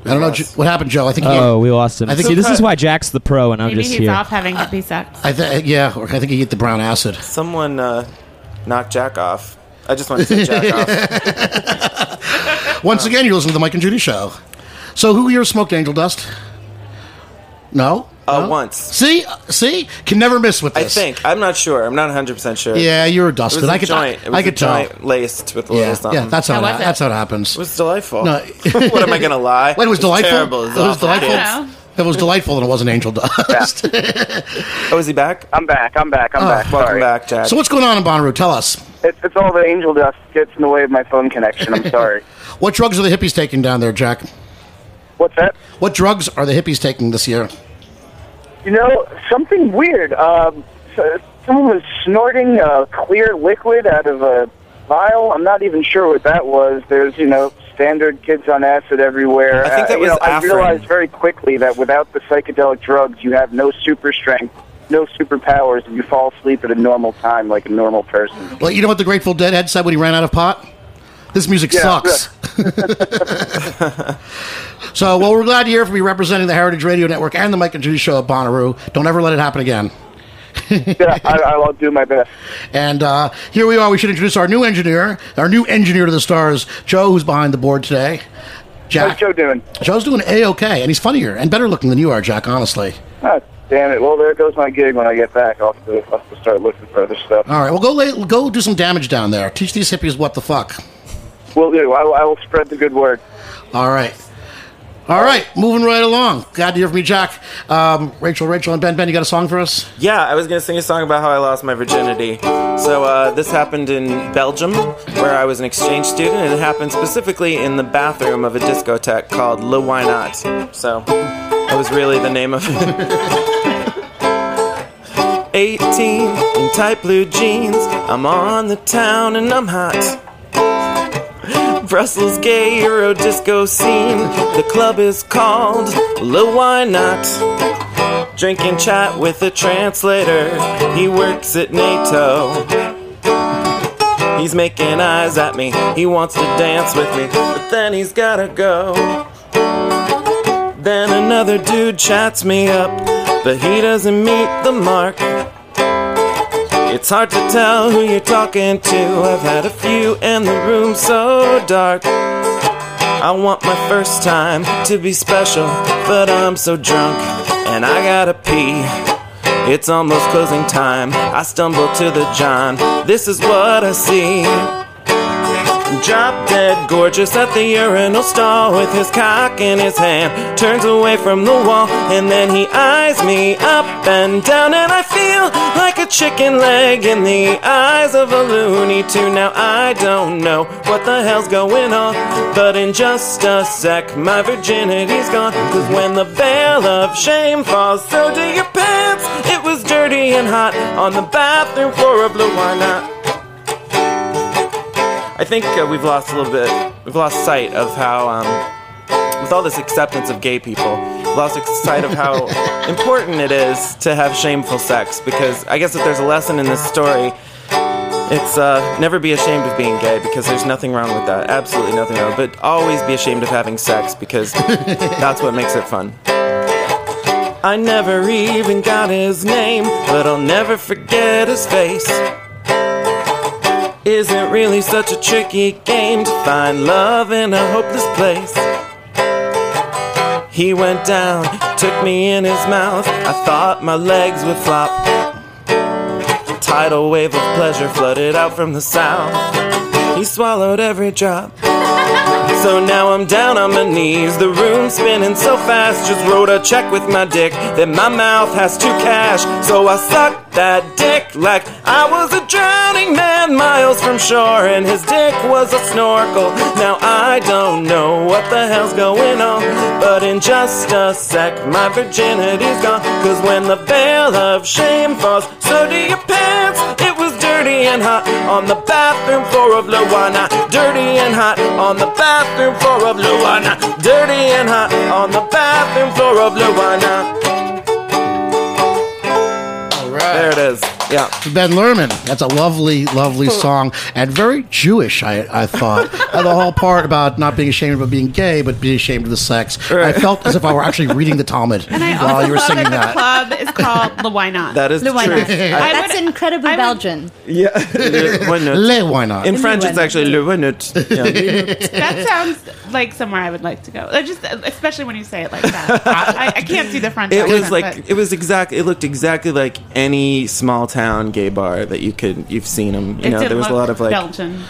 I 0.08 0.10
don't 0.10 0.22
know. 0.22 0.32
Jo- 0.32 0.44
What 0.56 0.68
happened, 0.68 0.92
Joe? 0.92 1.08
I 1.08 1.14
think. 1.14 1.26
He, 1.26 1.34
Oh, 1.34 1.58
we 1.58 1.72
lost 1.72 2.00
him. 2.02 2.10
I 2.10 2.16
think 2.16 2.28
See, 2.28 2.36
he- 2.36 2.42
this 2.42 2.50
is 2.50 2.62
why 2.62 2.76
Jack's 2.76 3.10
the 3.10 3.20
pro, 3.20 3.54
and 3.54 3.62
I'm 3.62 3.70
Maybe 3.70 3.82
just 3.82 3.92
he's 3.94 4.02
here. 4.02 4.12
off 4.12 4.30
having 4.30 4.56
hippie 4.56 4.84
sex. 4.84 5.20
I 5.24 5.34
think. 5.34 5.66
Yeah, 5.66 5.94
or 5.96 6.04
I 6.12 6.20
think 6.20 6.32
he 6.32 6.38
hit 6.38 6.50
the 6.52 6.56
brown 6.58 6.80
acid. 6.82 7.16
Someone 7.16 7.80
uh, 7.80 8.08
knocked 8.68 8.92
Jack 8.94 9.18
off. 9.18 9.58
I 9.88 9.96
just 9.96 10.10
want 10.10 10.28
to 10.28 10.28
say 10.28 10.46
Jack 10.46 10.74
off. 12.78 12.84
Once 12.84 13.06
again, 13.06 13.26
you're 13.26 13.34
listening 13.34 13.50
to 13.50 13.54
the 13.54 13.60
Mike 13.60 13.74
and 13.74 13.82
Judy 13.82 13.98
show. 13.98 14.32
So, 14.96 15.14
who 15.14 15.28
here 15.28 15.44
smoked 15.46 15.72
angel 15.74 15.94
dust? 15.94 16.28
No. 17.72 18.08
Uh, 18.28 18.42
No? 18.42 18.50
Once. 18.50 18.76
See, 18.78 19.24
see, 19.50 19.88
can 20.06 20.18
never 20.18 20.40
miss 20.40 20.64
with 20.64 20.74
this. 20.74 20.98
I 20.98 21.02
think. 21.02 21.24
I'm 21.26 21.40
not 21.40 21.56
sure. 21.56 21.84
I'm 21.86 21.94
not 21.96 22.10
100% 22.10 22.58
sure. 22.58 22.76
Yeah, 22.76 23.06
you're 23.06 23.30
It 23.30 23.36
dusted. 23.36 23.62
was 23.62 23.70
a 23.70 23.74
I 23.74 23.78
could, 23.78 23.88
joint. 23.90 24.24
It 24.24 24.30
was 24.30 24.36
I 24.36 24.40
a 24.40 24.44
could 24.44 24.58
tell. 24.58 24.86
joint 24.88 25.04
laced 25.04 25.54
with 25.54 25.70
a 25.70 25.74
Yeah, 25.74 25.80
little 25.80 25.96
something. 25.96 26.24
yeah, 26.24 26.28
that's 26.30 26.48
how, 26.48 26.62
How 26.62 26.68
it, 26.72 26.76
it? 26.76 26.80
that's 26.80 27.00
how 27.00 27.08
it 27.08 27.12
happens. 27.12 27.52
It 27.56 27.60
was 27.60 27.76
delightful. 27.76 28.24
No. 28.26 28.40
what 28.72 29.04
am 29.04 29.14
I 29.14 29.20
going 29.20 29.32
to 29.32 29.38
lie? 29.38 29.76
Wait, 29.78 29.86
it 29.86 29.90
was 29.90 30.00
delightful. 30.00 30.32
Terrible. 30.32 30.64
It 30.64 30.68
was 30.70 30.78
awful. 30.78 31.08
delightful. 31.08 31.32
I 31.32 31.44
don't 31.56 31.68
know. 31.68 31.74
It 31.98 32.02
was 32.06 32.18
delightful, 32.18 32.56
and 32.58 32.66
it 32.66 32.70
wasn't 32.70 32.90
angel 32.90 33.12
dust. 33.50 33.86
Oh, 34.92 34.98
is 34.98 35.08
he 35.08 35.14
back? 35.14 35.46
I'm 35.54 35.66
back. 35.66 35.94
I'm 35.96 36.10
back. 36.10 36.34
I'm 36.36 36.42
back. 36.48 36.72
Welcome 36.72 36.88
Sorry. 36.90 37.00
back, 37.02 37.28
Jack. 37.28 37.48
so 37.48 37.56
what's 37.56 37.70
going 37.70 37.84
on 37.84 37.98
in 37.98 38.04
Bonnaroo? 38.04 38.34
Tell 38.34 38.52
us. 38.52 38.76
It's, 39.04 39.18
it's 39.24 39.36
all 39.36 39.52
the 39.54 39.64
angel 39.66 39.94
dust 39.94 40.18
gets 40.34 40.52
in 40.56 40.62
the 40.62 40.70
way 40.70 40.84
of 40.84 40.90
my 40.92 41.04
phone 41.04 41.30
connection. 41.30 41.74
I'm 41.74 41.90
sorry. 41.90 42.22
What 42.60 42.74
drugs 42.74 42.98
are 43.00 43.02
the 43.04 43.10
hippies 43.16 43.34
taking 43.36 43.62
down 43.62 43.80
there, 43.82 43.92
Jack? 43.94 44.22
What's 45.18 45.36
that? 45.36 45.56
What 45.80 45.94
drugs 45.94 46.28
are 46.30 46.46
the 46.46 46.54
hippies 46.54 46.80
taking 46.80 47.12
this 47.12 47.28
year? 47.28 47.50
You 48.66 48.72
know, 48.72 49.08
something 49.30 49.72
weird. 49.72 50.14
Um, 50.14 50.64
so- 50.96 51.20
someone 51.46 51.76
was 51.76 51.84
snorting 52.04 52.60
uh, 52.60 52.86
clear 52.92 53.36
liquid 53.36 53.86
out 53.88 54.08
of 54.08 54.22
a 54.22 54.50
vial. 54.88 55.32
I'm 55.32 55.44
not 55.44 55.62
even 55.62 55.84
sure 55.84 56.08
what 56.08 56.24
that 56.24 56.46
was. 56.46 56.84
There's, 56.90 57.18
you 57.18 57.28
know, 57.28 57.54
standard 57.74 58.22
kids 58.24 58.48
on 58.48 58.64
acid 58.64 59.00
everywhere. 59.00 59.66
I 59.66 59.70
think 59.76 59.88
that 59.90 59.98
uh, 59.98 60.00
was 60.00 60.10
know, 60.10 60.18
I 60.22 60.40
realized 60.40 60.86
very 60.86 61.08
quickly 61.08 61.58
that 61.58 61.78
without 61.78 62.12
the 62.14 62.20
psychedelic 62.22 62.82
drugs, 62.82 63.24
you 63.24 63.34
have 63.34 63.54
no 63.54 63.72
super 63.72 64.12
strength, 64.12 64.56
no 64.90 65.06
superpowers, 65.06 65.86
and 65.86 65.96
you 65.96 66.04
fall 66.04 66.34
asleep 66.40 66.64
at 66.64 66.72
a 66.72 66.76
normal 66.76 67.14
time 67.14 67.48
like 67.48 67.66
a 67.68 67.72
normal 67.72 68.04
person. 68.04 68.58
Well, 68.60 68.72
you 68.72 68.82
know 68.82 68.88
what 68.88 68.98
the 68.98 69.04
Grateful 69.04 69.34
Dead 69.34 69.54
had 69.54 69.70
said 69.70 69.86
when 69.86 69.94
he 69.94 69.98
ran 69.98 70.14
out 70.16 70.24
of 70.24 70.32
pot? 70.32 70.66
This 71.36 71.50
music 71.50 71.74
Yeah, 71.74 71.82
sucks. 71.82 72.30
so, 74.98 75.18
well, 75.18 75.34
we're 75.34 75.44
glad 75.44 75.64
to 75.64 75.70
hear 75.70 75.86
from 75.86 75.98
you 75.98 76.06
representing 76.06 76.48
the 76.48 76.54
Heritage 76.54 76.86
Radio 76.86 77.08
Network 77.08 77.36
and 77.36 77.52
the 77.52 77.58
Mike 77.58 77.76
and 77.76 77.84
Judy 77.84 77.98
Show 77.98 78.20
at 78.20 78.26
Bonnaroo. 78.26 78.78
Don't 78.94 79.06
ever 79.06 79.22
let 79.22 79.34
it 79.34 79.40
happen 79.40 79.60
again. 79.60 79.92
yeah, 80.70 81.20
I, 81.26 81.42
I'll 81.46 81.74
do 81.74 81.92
my 81.92 82.06
best. 82.06 82.30
And 82.72 83.04
uh, 83.04 83.32
here 83.52 83.68
we 83.68 83.76
are. 83.76 83.90
We 83.90 83.98
should 83.98 84.12
introduce 84.12 84.38
our 84.38 84.48
new 84.48 84.64
engineer, 84.64 85.20
our 85.36 85.50
new 85.50 85.66
engineer 85.66 86.06
to 86.06 86.12
the 86.14 86.22
stars, 86.22 86.68
Joe, 86.86 87.12
who's 87.12 87.26
behind 87.26 87.54
the 87.54 87.58
board 87.58 87.84
today. 87.84 88.22
Jack. 88.88 89.10
How's 89.10 89.20
Joe 89.20 89.34
doing? 89.34 89.62
Joe's 89.82 90.06
doing 90.06 90.22
a 90.26 90.46
okay, 90.46 90.84
and 90.84 90.90
he's 90.90 91.00
funnier 91.00 91.36
and 91.36 91.52
better 91.52 91.68
looking 91.68 91.90
than 91.90 92.00
you 92.00 92.12
are, 92.12 92.22
Jack. 92.22 92.48
Honestly. 92.48 92.94
Oh, 93.24 93.42
damn 93.68 93.92
it. 93.92 94.02
Well, 94.02 94.16
there 94.16 94.34
goes 94.36 94.56
my 94.56 94.70
gig 94.70 94.96
when 94.96 95.06
I 95.06 95.16
get 95.16 95.34
back. 95.34 95.60
I'll 95.60 95.74
have 95.74 95.86
to, 95.86 95.98
I'll 96.14 96.20
have 96.20 96.30
to 96.30 96.40
start 96.40 96.62
looking 96.62 96.88
for 96.88 97.04
other 97.04 97.18
stuff. 97.26 97.50
All 97.50 97.60
right, 97.60 97.72
well, 97.72 97.82
go 97.82 97.92
lay, 97.92 98.26
go 98.26 98.50
do 98.50 98.62
some 98.62 98.76
damage 98.76 99.10
down 99.10 99.32
there. 99.32 99.50
Teach 99.50 99.74
these 99.74 99.92
hippies 99.92 100.18
what 100.18 100.34
the 100.34 100.42
fuck. 100.42 100.82
Will 101.56 101.72
do. 101.72 101.94
I, 101.94 102.04
will- 102.04 102.14
I 102.14 102.24
will 102.24 102.38
spread 102.44 102.68
the 102.70 102.78
good 102.78 102.94
word. 102.94 103.20
All 103.74 103.90
right. 103.90 104.14
All 105.08 105.22
right, 105.22 105.46
moving 105.56 105.86
right 105.86 106.02
along. 106.02 106.46
Glad 106.54 106.72
to 106.72 106.78
hear 106.78 106.88
from 106.88 106.98
you, 106.98 107.04
Jack. 107.04 107.40
Um, 107.70 108.12
Rachel, 108.20 108.48
Rachel, 108.48 108.74
and 108.74 108.82
Ben. 108.82 108.96
Ben, 108.96 109.08
you 109.08 109.14
got 109.14 109.22
a 109.22 109.26
song 109.26 109.48
for 109.48 109.60
us? 109.60 109.88
Yeah, 110.00 110.20
I 110.26 110.34
was 110.34 110.48
going 110.48 110.60
to 110.60 110.66
sing 110.66 110.80
a 110.80 110.82
song 110.82 111.04
about 111.04 111.22
how 111.22 111.30
I 111.30 111.38
lost 111.38 111.64
my 111.64 111.76
virginity. 111.76 112.40
So, 112.42 113.04
uh, 113.04 113.30
this 113.30 113.52
happened 113.52 113.92
in 113.92 114.08
Belgium, 114.34 114.74
where 114.74 115.38
I 115.38 115.46
was 115.46 115.60
an 115.60 115.66
exchange 115.68 116.08
student, 116.08 116.38
and 116.38 116.52
it 116.54 116.60
happened 116.60 116.92
specifically 116.92 117.56
in 117.58 117.78
the 117.78 117.84
bathroom 117.84 118.44
of 118.44 118.56
a 118.56 118.60
discotheque 118.60 119.30
called 119.30 119.64
Le 119.64 119.80
Why 119.80 120.02
Not. 120.06 120.36
So, 120.76 121.02
that 121.02 121.76
was 121.78 121.92
really 121.92 122.18
the 122.18 122.32
name 122.32 122.56
of 122.56 122.64
it. 122.68 123.86
18 125.54 126.22
in 126.58 126.72
tight 126.72 127.02
blue 127.04 127.26
jeans, 127.26 127.76
I'm 128.10 128.26
on 128.26 128.70
the 128.70 128.76
town 128.78 129.36
and 129.36 129.54
I'm 129.54 129.68
hot. 129.68 129.94
Brussels 131.88 132.40
gay 132.40 132.82
Euro 132.82 133.14
disco 133.14 133.66
scene, 133.66 134.18
the 134.56 134.66
club 134.72 134.98
is 134.98 135.22
called 135.22 135.88
Le 136.20 136.56
Why 136.56 136.84
Not. 136.84 137.26
Drink 138.36 138.62
and 138.62 138.80
chat 138.80 139.20
with 139.20 139.42
a 139.44 139.52
translator. 139.52 140.50
He 140.96 141.08
works 141.08 141.56
at 141.56 141.72
NATO. 141.72 142.66
He's 144.40 144.56
making 144.56 145.00
eyes 145.00 145.38
at 145.38 145.56
me. 145.56 145.72
He 145.96 146.06
wants 146.06 146.34
to 146.34 146.42
dance 146.58 146.96
with 146.96 147.10
me, 147.16 147.28
but 147.28 147.70
then 147.70 147.94
he's 147.94 148.12
gotta 148.12 148.48
go. 148.48 148.94
Then 150.80 151.12
another 151.12 151.58
dude 151.58 152.00
chats 152.00 152.44
me 152.44 152.68
up, 152.68 152.90
but 153.44 153.58
he 153.58 153.82
doesn't 153.82 154.24
meet 154.24 154.64
the 154.64 154.72
mark. 154.72 155.18
It's 156.96 157.10
hard 157.10 157.30
to 157.32 157.50
tell 157.50 157.92
who 157.92 158.04
you're 158.04 158.22
talking 158.22 158.80
to. 158.80 158.98
I've 158.98 159.42
had 159.42 159.66
a 159.66 159.70
few 159.70 160.16
and 160.22 160.48
the 160.48 160.54
room's 160.66 161.02
so 161.02 161.62
dark. 161.68 162.06
I 162.06 163.32
want 163.32 163.62
my 163.66 163.76
first 163.90 164.24
time 164.24 164.64
to 164.86 164.98
be 164.98 165.12
special, 165.12 165.68
but 166.08 166.30
I'm 166.30 166.56
so 166.56 166.78
drunk 166.78 167.18
and 167.68 167.86
I 167.86 168.02
gotta 168.02 168.34
pee. 168.34 168.82
It's 169.70 169.90
almost 169.90 170.26
closing 170.30 170.66
time. 170.68 171.12
I 171.14 171.44
stumble 171.44 171.94
to 171.96 172.12
the 172.12 172.32
John. 172.32 172.78
This 173.06 173.28
is 173.28 173.42
what 173.42 173.84
I 173.84 173.92
see. 173.92 174.85
Drop 176.04 176.50
dead 176.50 176.90
gorgeous 176.90 177.36
at 177.36 177.54
the 177.54 177.64
urinal 177.64 178.24
stall 178.24 178.74
with 178.74 178.92
his 178.94 179.10
cock 179.12 179.62
in 179.62 179.78
his 179.78 179.98
hand. 179.98 180.58
Turns 180.58 180.84
away 180.84 181.16
from 181.18 181.46
the 181.46 181.52
wall 181.52 181.88
and 182.10 182.30
then 182.30 182.50
he 182.50 182.66
eyes 182.68 183.24
me 183.24 183.56
up 183.58 183.86
and 184.08 184.44
down. 184.44 184.74
And 184.74 184.92
I 184.92 185.04
feel 185.04 185.44
like 185.78 185.98
a 186.00 186.06
chicken 186.06 186.58
leg 186.58 187.06
in 187.06 187.24
the 187.24 187.60
eyes 187.64 188.16
of 188.16 188.34
a 188.34 188.44
Looney 188.44 189.04
Tune. 189.04 189.36
Now 189.36 189.52
I 189.56 189.94
don't 189.94 190.40
know 190.40 190.64
what 190.86 191.06
the 191.06 191.22
hell's 191.22 191.48
going 191.48 191.94
on, 191.94 192.14
but 192.56 192.76
in 192.76 192.92
just 192.92 193.44
a 193.44 193.64
sec, 193.66 194.18
my 194.18 194.42
virginity's 194.42 195.30
gone. 195.30 195.54
Cause 195.54 195.88
when 195.94 196.16
the 196.16 196.26
veil 196.26 196.84
of 196.84 197.16
shame 197.16 197.64
falls, 197.64 198.08
so 198.10 198.34
do 198.34 198.42
your 198.42 198.66
pants. 198.66 199.24
It 199.50 199.64
was 199.64 199.84
dirty 199.84 200.34
and 200.34 200.48
hot 200.48 200.76
on 200.98 201.14
the 201.14 201.22
bathroom 201.22 201.94
floor 201.94 202.26
of 202.26 202.36
Not? 202.36 203.15
I 205.38 205.44
think 205.44 205.66
uh, 205.66 205.86
we've 205.90 206.04
lost 206.04 206.32
a 206.32 206.38
little 206.38 206.52
bit. 206.52 206.94
We've 207.04 207.16
lost 207.16 207.44
sight 207.44 207.74
of 207.74 207.94
how, 207.98 208.30
um, 208.30 209.42
with 209.44 209.52
all 209.52 209.62
this 209.62 209.78
acceptance 209.78 210.30
of 210.30 210.40
gay 210.40 210.60
people, 210.60 210.96
we've 211.18 211.26
lost 211.26 211.60
sight 211.84 212.06
of 212.06 212.14
how 212.14 212.48
important 212.90 213.42
it 213.42 213.52
is 213.52 213.96
to 213.96 214.16
have 214.16 214.34
shameful 214.34 214.80
sex. 214.80 215.20
Because 215.20 215.66
I 215.68 215.78
guess 215.78 215.94
if 215.94 216.06
there's 216.06 216.20
a 216.20 216.26
lesson 216.26 216.58
in 216.58 216.66
this 216.66 216.82
story, 216.86 217.34
it's 218.32 218.58
uh, 218.58 218.98
never 218.98 219.20
be 219.20 219.34
ashamed 219.34 219.70
of 219.70 219.78
being 219.78 220.00
gay 220.00 220.20
because 220.24 220.46
there's 220.48 220.66
nothing 220.66 220.94
wrong 220.94 221.14
with 221.14 221.26
that. 221.26 221.50
Absolutely 221.50 221.98
nothing 221.98 222.16
wrong. 222.16 222.34
But 222.38 222.58
always 222.62 223.02
be 223.02 223.14
ashamed 223.14 223.44
of 223.44 223.50
having 223.50 223.78
sex 223.78 224.16
because 224.16 224.54
that's 224.54 225.42
what 225.42 225.54
makes 225.54 225.76
it 225.76 225.84
fun. 225.84 226.14
I 227.62 227.76
never 227.78 228.30
even 228.30 228.80
got 228.82 229.10
his 229.10 229.44
name, 229.44 229.84
but 229.84 230.26
I'll 230.26 230.40
never 230.40 230.78
forget 230.78 231.50
his 231.50 231.68
face. 231.68 232.08
Isn't 234.06 234.52
really 234.52 234.82
such 234.82 235.12
a 235.12 235.20
tricky 235.20 235.72
game 235.84 236.24
to 236.24 236.30
find 236.46 236.86
love 236.86 237.32
in 237.32 237.56
a 237.56 237.72
hopeless 237.72 238.06
place. 238.16 238.54
He 240.52 240.76
went 240.76 241.08
down, 241.08 241.46
took 241.76 242.04
me 242.04 242.30
in 242.30 242.44
his 242.44 242.68
mouth. 242.68 243.08
I 243.08 243.34
thought 243.46 243.84
my 243.84 243.96
legs 243.96 244.46
would 244.46 244.58
flop. 244.58 244.92
A 245.68 246.60
tidal 246.62 247.10
wave 247.10 247.34
of 247.34 247.42
pleasure 247.56 247.90
flooded 247.90 248.36
out 248.36 248.56
from 248.56 248.74
the 248.74 248.82
south. 248.82 249.34
He 250.16 250.24
swallowed 250.24 250.80
every 250.80 251.10
drop. 251.10 251.52
So 252.64 252.84
now 252.84 253.14
I'm 253.14 253.26
down 253.26 253.58
on 253.58 253.72
my 253.72 253.84
knees, 253.84 254.38
the 254.38 254.50
room 254.50 254.90
spinning 254.90 255.36
so 255.36 255.56
fast. 255.58 256.08
Just 256.08 256.26
wrote 256.26 256.50
a 256.50 256.60
check 256.62 256.92
with 256.92 257.08
my 257.08 257.26
dick 257.26 257.52
that 257.78 257.88
my 257.88 258.10
mouth 258.10 258.54
has 258.56 258.78
to 258.78 258.88
cash. 259.06 259.44
So 259.68 259.88
I 259.88 259.98
sucked 259.98 260.54
that 260.54 260.98
dick 260.98 261.36
like 261.36 261.68
I 261.86 262.10
was 262.10 262.34
a 262.34 262.46
drowning 262.48 263.16
man 263.16 263.56
miles 263.56 264.02
from 264.02 264.18
shore, 264.18 264.66
and 264.68 264.86
his 264.86 265.02
dick 265.04 265.36
was 265.46 265.74
a 265.74 265.80
snorkel. 265.92 266.50
Now 266.76 266.98
I 267.02 267.40
don't 267.46 267.84
know 267.84 268.24
what 268.26 268.50
the 268.50 268.68
hell's 268.68 268.94
going 268.94 269.42
on, 269.42 269.62
but 270.00 270.24
in 270.24 270.40
just 270.40 270.92
a 270.92 271.14
sec, 271.14 271.54
my 271.68 271.90
virginity's 271.90 272.82
gone. 272.82 273.02
Cause 273.24 273.42
when 273.44 273.64
the 273.64 273.76
veil 273.76 274.36
of 274.36 274.66
shame 274.66 275.16
falls, 275.16 275.46
so 275.60 275.88
do 275.90 275.96
your 275.96 276.18
pants. 276.18 277.05
Dirty 277.56 277.88
and 277.88 278.02
hot 278.02 278.28
on 278.50 278.66
the 278.68 278.76
bathroom 278.76 279.46
floor 279.46 279.80
of 279.80 279.86
Luana. 279.86 280.50
Dirty 280.72 281.18
and 281.24 281.34
hot 281.34 281.58
on 281.80 281.96
the 281.96 282.08
bathroom 282.08 282.76
floor 282.82 283.08
of 283.08 283.16
Luana. 283.16 283.80
Dirty 284.04 284.52
and 284.60 284.68
hot 284.68 284.92
on 285.10 285.32
the 285.32 285.40
bathroom 285.50 286.12
floor 286.16 286.42
of 286.42 286.54
Luana. 286.56 287.32
All 290.04 290.10
right. 290.12 290.34
There 290.34 290.52
it 290.52 290.58
is. 290.58 290.95
Yeah. 291.12 291.30
Ben 291.54 291.72
Lerman. 291.72 292.10
That's 292.26 292.42
a 292.42 292.48
lovely, 292.48 293.06
lovely 293.06 293.50
song 293.66 293.92
and 294.16 294.32
very 294.32 294.64
Jewish. 294.70 295.24
I, 295.24 295.46
I 295.64 295.66
thought 295.68 296.12
the 296.12 296.54
whole 296.54 296.72
part 296.72 297.06
about 297.06 297.38
not 297.38 297.56
being 297.56 297.70
ashamed 297.70 298.02
of 298.02 298.10
being 298.10 298.28
gay, 298.28 298.62
but 298.62 298.82
being 298.82 298.96
ashamed 298.96 299.26
of 299.26 299.30
the 299.30 299.38
sex. 299.38 299.78
I 299.92 300.14
felt 300.14 300.46
as 300.46 300.56
if 300.56 300.66
I 300.66 300.74
were 300.74 300.84
actually 300.84 301.14
reading 301.14 301.38
the 301.38 301.44
Talmud 301.44 301.88
And 301.90 302.04
I 302.04 302.22
while 302.24 302.44
you 302.44 302.50
were 302.52 302.58
love 302.58 302.66
singing 302.68 302.84
that 302.86 303.08
the 303.08 303.14
club 303.14 303.60
is 303.62 303.72
called 303.72 304.24
Le 304.24 304.30
Why 304.30 304.50
Not. 304.50 304.76
That 304.76 304.92
is 304.92 305.04
Le 305.04 305.14
Why 305.14 305.26
true. 305.26 305.36
Not. 305.38 305.50
I 305.50 305.94
That's 305.94 306.14
would- 306.16 306.24
incredibly 306.24 306.70
I 306.70 306.72
would- 306.74 306.78
Belgian. 306.78 307.32
Yeah. 307.46 307.70
Le 307.94 308.50
Why 308.50 308.60
not? 308.60 308.78
Le, 308.78 309.06
why 309.12 309.26
not? 309.26 309.46
In 309.48 309.58
French, 309.58 309.84
it's 309.86 309.98
actually 309.98 310.26
Le 310.26 310.44
Why 310.44 310.56
not? 310.56 310.92
Yeah. 311.16 311.26
that 311.26 312.26
sounds 312.28 312.92
like 312.94 313.14
somewhere 313.14 313.42
I 313.42 313.52
would 313.52 313.62
like 313.64 313.84
to 313.84 313.92
go. 313.92 314.10
Just 314.24 314.44
especially 314.44 315.06
when 315.06 315.16
you 315.16 315.24
say 315.24 315.44
it 315.44 315.52
like 315.52 315.62
that. 315.64 316.02
I, 316.08 316.48
I 316.58 316.62
can't 316.62 316.90
see 316.90 317.00
the 317.00 317.12
French. 317.12 317.32
It 317.34 317.48
was 317.48 317.70
like 317.72 318.10
it 318.10 318.14
was 318.16 318.34
exactly. 318.34 318.78
It 318.78 318.84
looked 318.84 319.04
exactly 319.04 319.52
like 319.52 319.78
any 319.96 320.48
small 320.48 320.88
town 320.88 320.95
gay 321.32 321.50
bar 321.50 321.86
that 321.86 322.00
you 322.02 322.12
could 322.14 322.50
you've 322.50 322.68
seen 322.68 322.94
them. 322.94 323.20
You 323.20 323.26
it 323.26 323.30
know, 323.32 323.40
there 323.48 323.58
was 323.58 323.68
a 323.68 323.74
lot 323.74 323.90
of 323.90 324.00
like 324.00 324.12
Belgian. 324.12 324.62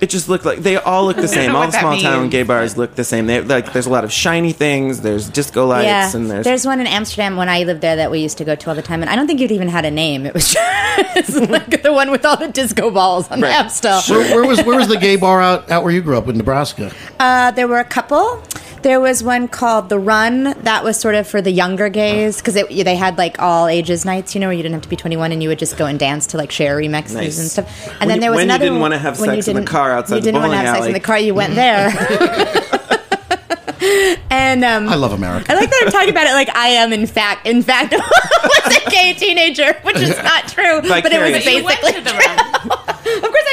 it 0.00 0.10
just 0.10 0.28
looked 0.28 0.44
like 0.44 0.58
they 0.60 0.76
all 0.76 1.04
look 1.06 1.16
the 1.16 1.28
same. 1.38 1.54
All 1.54 1.66
the 1.66 1.72
that 1.72 1.80
small 1.80 1.98
town 1.98 2.28
gay 2.30 2.42
bars 2.42 2.76
look 2.76 2.94
the 2.94 3.04
same. 3.04 3.26
They 3.26 3.40
like 3.40 3.72
there's 3.72 3.86
a 3.86 3.90
lot 3.90 4.04
of 4.04 4.12
shiny 4.12 4.52
things. 4.52 5.00
There's 5.00 5.28
disco 5.28 5.66
lights 5.66 5.86
Yeah, 5.86 6.14
and 6.16 6.30
there's, 6.30 6.44
there's 6.44 6.66
one 6.66 6.80
in 6.80 6.86
Amsterdam 6.86 7.36
when 7.36 7.48
I 7.48 7.64
lived 7.64 7.80
there 7.80 7.96
that 7.96 8.10
we 8.10 8.20
used 8.20 8.38
to 8.38 8.44
go 8.44 8.54
to 8.54 8.68
all 8.70 8.76
the 8.76 8.82
time, 8.82 9.02
and 9.02 9.10
I 9.10 9.16
don't 9.16 9.26
think 9.26 9.40
it 9.40 9.50
even 9.50 9.68
had 9.68 9.84
a 9.84 9.90
name. 9.90 10.26
It 10.26 10.34
was 10.34 10.52
just 11.14 11.36
like 11.50 11.82
the 11.82 11.92
one 11.92 12.10
with 12.10 12.24
all 12.24 12.36
the 12.36 12.48
disco 12.48 12.90
balls 12.90 13.28
on 13.30 13.40
Right. 13.40 13.48
the 13.50 13.54
Amstel. 13.56 14.00
Where, 14.08 14.34
where 14.40 14.48
was 14.48 14.62
where 14.62 14.76
was 14.78 14.88
the 14.88 14.96
gay 14.98 15.16
bar 15.16 15.40
out, 15.42 15.70
out 15.70 15.82
where 15.82 15.92
you 15.92 16.02
grew 16.02 16.16
up 16.18 16.28
in 16.28 16.36
Nebraska? 16.38 16.92
Uh, 17.18 17.50
there 17.52 17.66
were 17.68 17.78
a 17.78 17.84
couple. 17.84 18.42
There 18.84 19.00
was 19.00 19.24
one 19.24 19.48
called 19.48 19.88
the 19.88 19.98
Run 19.98 20.44
that 20.60 20.84
was 20.84 21.00
sort 21.00 21.14
of 21.14 21.26
for 21.26 21.40
the 21.40 21.50
younger 21.50 21.88
gays 21.88 22.36
because 22.36 22.52
they 22.52 22.96
had 22.96 23.16
like 23.16 23.40
all 23.40 23.66
ages 23.66 24.04
nights, 24.04 24.34
you 24.34 24.42
know, 24.42 24.48
where 24.48 24.52
you 24.52 24.62
didn't 24.62 24.74
have 24.74 24.82
to 24.82 24.90
be 24.90 24.96
21 24.96 25.32
and 25.32 25.42
you 25.42 25.48
would 25.48 25.58
just 25.58 25.78
go 25.78 25.86
and 25.86 25.98
dance 25.98 26.26
to 26.28 26.36
like 26.36 26.52
Cher 26.52 26.76
remixes 26.76 27.14
Nice. 27.14 27.38
and 27.38 27.48
stuff. 27.50 27.88
And 27.92 28.00
When 28.00 28.08
then 28.08 28.20
there 28.20 28.30
was 28.30 28.42
another 28.42 28.58
when 28.58 28.60
you 28.60 28.64
didn't 28.66 28.72
one- 28.74 28.80
wanna 28.92 28.98
have 28.98 29.18
when 29.18 29.30
you 29.30 29.36
sex 29.36 29.48
in 29.48 29.54
the 29.54 29.60
didn't- 29.62 29.70
car 29.70 29.90
outside 29.92 30.16
You 30.16 30.20
didn't 30.22 30.42
want 30.42 30.52
to 30.52 30.56
bowling 30.58 30.66
have 30.66 30.76
sex 30.76 30.86
in 30.86 30.92
the 30.92 31.00
car. 31.00 31.18
You 31.18 31.34
went 31.34 31.54
there. 31.54 31.88
and 34.30 34.64
um, 34.64 34.86
I 34.88 34.94
love 34.96 35.12
America. 35.12 35.50
I 35.50 35.54
like 35.56 35.70
that 35.70 35.82
I'm 35.86 35.90
talking 35.90 36.10
about 36.10 36.26
it 36.26 36.32
like 36.34 36.54
I 36.54 36.68
am 36.68 36.92
in 36.92 37.06
fact 37.06 37.46
in 37.46 37.62
fact 37.62 37.92
was 37.92 38.76
a 38.86 38.90
gay 38.90 39.14
teenager, 39.14 39.72
which 39.82 39.96
is 39.96 40.16
not 40.22 40.46
true, 40.48 40.82
but 40.82 41.10
it 41.10 41.20
was 41.20 41.42
Vicarious. 41.42 41.46
You 41.46 41.64
went 41.64 41.80
basically 41.80 42.02
to 42.02 42.10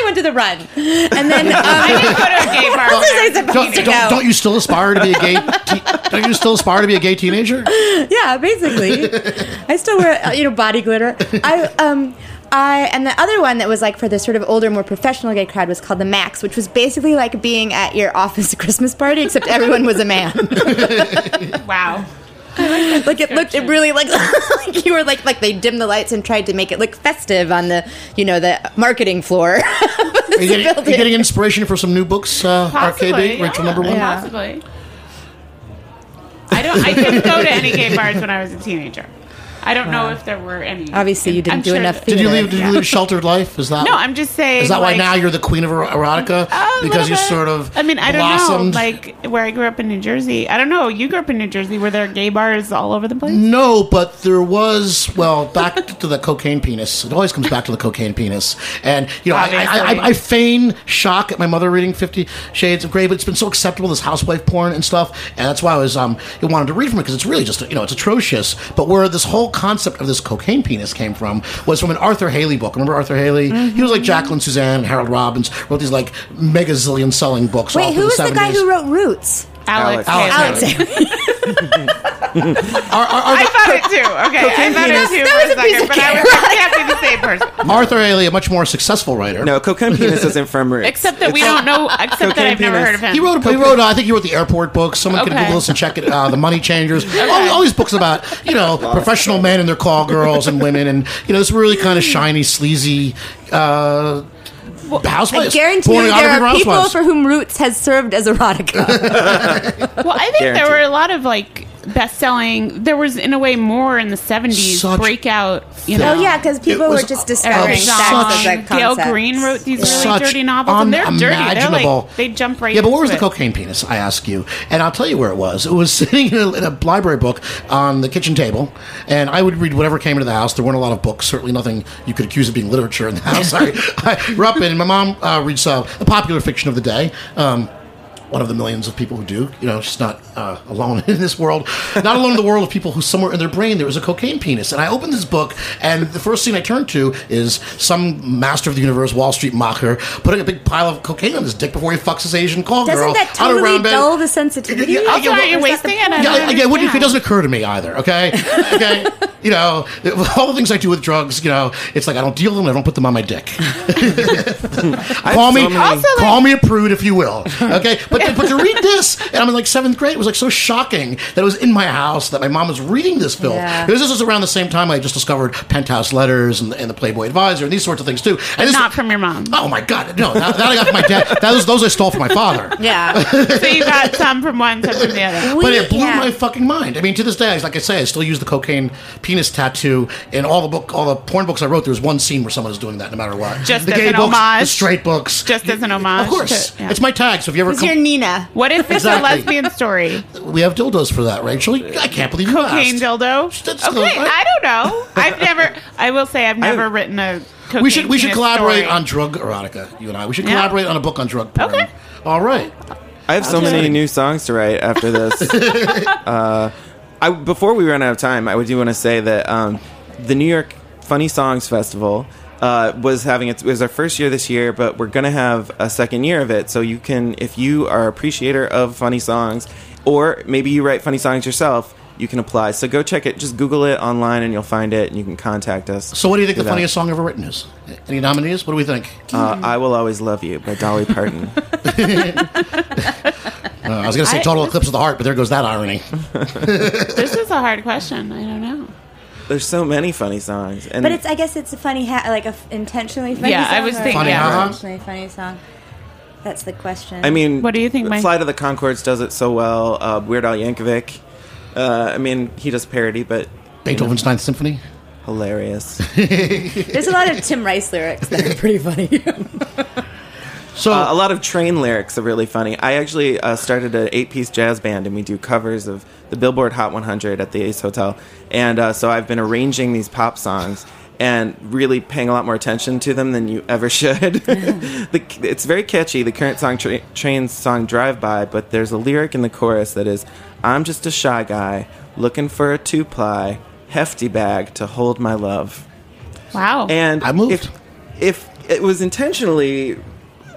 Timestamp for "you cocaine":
202.50-202.96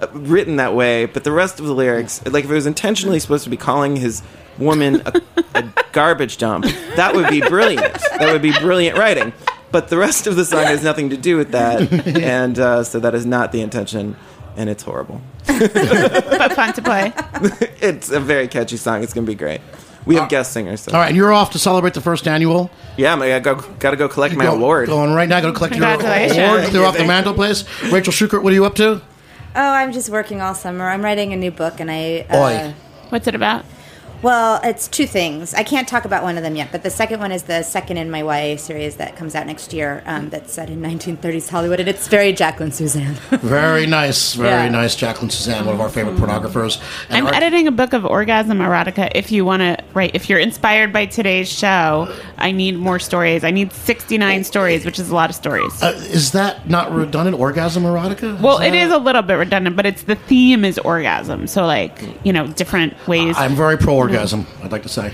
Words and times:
uh, 0.00 0.06
written 0.12 0.56
that 0.56 0.74
way, 0.74 1.06
but 1.06 1.24
the 1.24 1.32
rest 1.32 1.60
of 1.60 1.66
the 1.66 1.74
lyrics, 1.74 2.24
like 2.26 2.44
if 2.44 2.50
it 2.50 2.54
was 2.54 2.66
intentionally 2.66 3.18
supposed 3.20 3.44
to 3.44 3.50
be 3.50 3.56
calling 3.56 3.96
his 3.96 4.22
woman 4.58 5.02
a, 5.06 5.20
a 5.54 5.64
garbage 5.92 6.38
dump, 6.38 6.64
that 6.96 7.14
would 7.14 7.28
be 7.28 7.40
brilliant. 7.40 7.94
That 8.18 8.32
would 8.32 8.42
be 8.42 8.52
brilliant 8.52 8.98
writing. 8.98 9.32
But 9.72 9.88
the 9.88 9.98
rest 9.98 10.28
of 10.28 10.36
the 10.36 10.44
song 10.44 10.64
has 10.64 10.84
nothing 10.84 11.10
to 11.10 11.16
do 11.16 11.36
with 11.36 11.50
that, 11.50 11.92
and 12.22 12.56
uh, 12.58 12.84
so 12.84 13.00
that 13.00 13.14
is 13.14 13.26
not 13.26 13.50
the 13.50 13.60
intention, 13.60 14.16
and 14.56 14.70
it's 14.70 14.84
horrible. 14.84 15.20
but 15.46 16.52
fun 16.54 16.72
to 16.74 16.82
play. 16.82 17.12
It's 17.80 18.08
a 18.10 18.20
very 18.20 18.48
catchy 18.48 18.76
song. 18.78 19.02
It's 19.02 19.12
going 19.12 19.26
to 19.26 19.30
be 19.30 19.36
great. 19.36 19.60
We 20.06 20.16
have 20.16 20.28
guest 20.28 20.52
singers. 20.52 20.82
So. 20.82 20.92
all 20.92 20.98
right, 20.98 21.08
and 21.08 21.16
you're 21.16 21.32
off 21.32 21.52
to 21.52 21.58
celebrate 21.58 21.94
the 21.94 22.00
first 22.00 22.28
annual. 22.28 22.70
Yeah, 22.96 23.14
I 23.16 23.38
go, 23.40 23.54
got 23.54 23.92
to 23.92 23.96
go 23.96 24.08
collect 24.08 24.36
my 24.36 24.44
Go- 24.44 24.54
award. 24.56 24.88
Going 24.88 25.12
right 25.14 25.28
now. 25.28 25.40
Go 25.40 25.48
to 25.50 25.56
collect 25.56 25.74
your 25.74 25.86
Congratulations. 25.86 26.38
award. 26.38 26.64
Clear 26.64 26.84
off 26.84 26.96
the 26.96 27.04
mantelpiece. 27.04 27.64
Rachel 27.90 28.12
Shukert, 28.12 28.42
what 28.42 28.52
are 28.52 28.56
you 28.56 28.64
up 28.64 28.74
to? 28.76 29.00
oh, 29.56 29.60
I'm 29.72 29.92
just 29.92 30.10
working 30.10 30.40
all 30.40 30.54
summer. 30.54 30.88
I'm 30.88 31.02
writing 31.02 31.32
a 31.32 31.36
new 31.36 31.50
book, 31.50 31.80
and 31.80 31.90
I. 31.90 32.26
Uh, 32.28 32.36
Oi. 32.70 32.74
What's 33.10 33.26
it 33.26 33.34
about? 33.34 33.64
Well, 34.24 34.58
it's 34.64 34.88
two 34.88 35.06
things. 35.06 35.52
I 35.52 35.64
can't 35.64 35.86
talk 35.86 36.06
about 36.06 36.22
one 36.22 36.38
of 36.38 36.42
them 36.42 36.56
yet, 36.56 36.72
but 36.72 36.82
the 36.82 36.88
second 36.88 37.20
one 37.20 37.30
is 37.30 37.42
the 37.42 37.62
second 37.62 37.98
in 37.98 38.10
my 38.10 38.22
YA 38.22 38.56
series 38.56 38.96
that 38.96 39.16
comes 39.16 39.34
out 39.34 39.46
next 39.46 39.74
year. 39.74 40.02
Um, 40.06 40.30
that's 40.30 40.50
set 40.50 40.70
in 40.70 40.80
1930s 40.80 41.50
Hollywood, 41.50 41.78
and 41.78 41.90
it's 41.90 42.08
very 42.08 42.32
Jacqueline 42.32 42.70
Susann. 42.70 43.12
Very 43.42 43.84
nice, 43.84 44.32
very 44.32 44.48
Yeah. 44.48 44.68
nice. 44.70 44.96
Jacqueline 44.96 45.28
Susann, 45.28 45.66
one 45.66 45.74
of 45.74 45.80
our 45.82 45.90
favorite 45.90 46.16
pornographers. 46.16 46.80
And 47.10 47.18
I'm 47.18 47.26
our- 47.26 47.34
editing 47.34 47.68
a 47.68 47.70
book 47.72 47.92
of 47.92 48.06
orgasm 48.06 48.60
erotica. 48.60 49.12
If 49.14 49.30
you 49.30 49.44
want 49.44 49.60
to 49.60 49.76
write, 49.92 50.12
if 50.14 50.30
you're 50.30 50.38
inspired 50.38 50.90
by 50.90 51.04
today's 51.04 51.52
show, 51.52 52.08
I 52.38 52.50
need 52.52 52.78
more 52.78 52.98
stories. 52.98 53.44
I 53.44 53.50
need 53.50 53.74
69 53.74 54.44
stories, 54.44 54.86
which 54.86 54.98
is 54.98 55.10
a 55.10 55.14
lot 55.14 55.28
of 55.28 55.36
stories. 55.36 55.82
Uh, 55.82 55.88
is 56.06 56.32
that 56.32 56.66
not 56.70 56.90
redundant? 56.94 57.38
Orgasm 57.38 57.82
erotica? 57.82 58.40
well, 58.40 58.58
that- 58.60 58.68
it 58.68 58.74
is 58.74 58.90
a 58.90 58.98
little 58.98 59.20
bit 59.22 59.34
redundant, 59.34 59.76
but 59.76 59.84
it's 59.84 60.04
the 60.04 60.14
theme 60.16 60.64
is 60.64 60.78
orgasm. 60.78 61.46
So, 61.46 61.66
like, 61.66 62.00
you 62.24 62.32
know, 62.32 62.46
different 62.46 62.94
ways. 63.06 63.34
I'm 63.36 63.54
very 63.54 63.76
pro 63.76 63.94
orgasm. 63.96 64.13
I'd 64.62 64.72
like 64.72 64.82
to 64.82 64.88
say. 64.88 65.12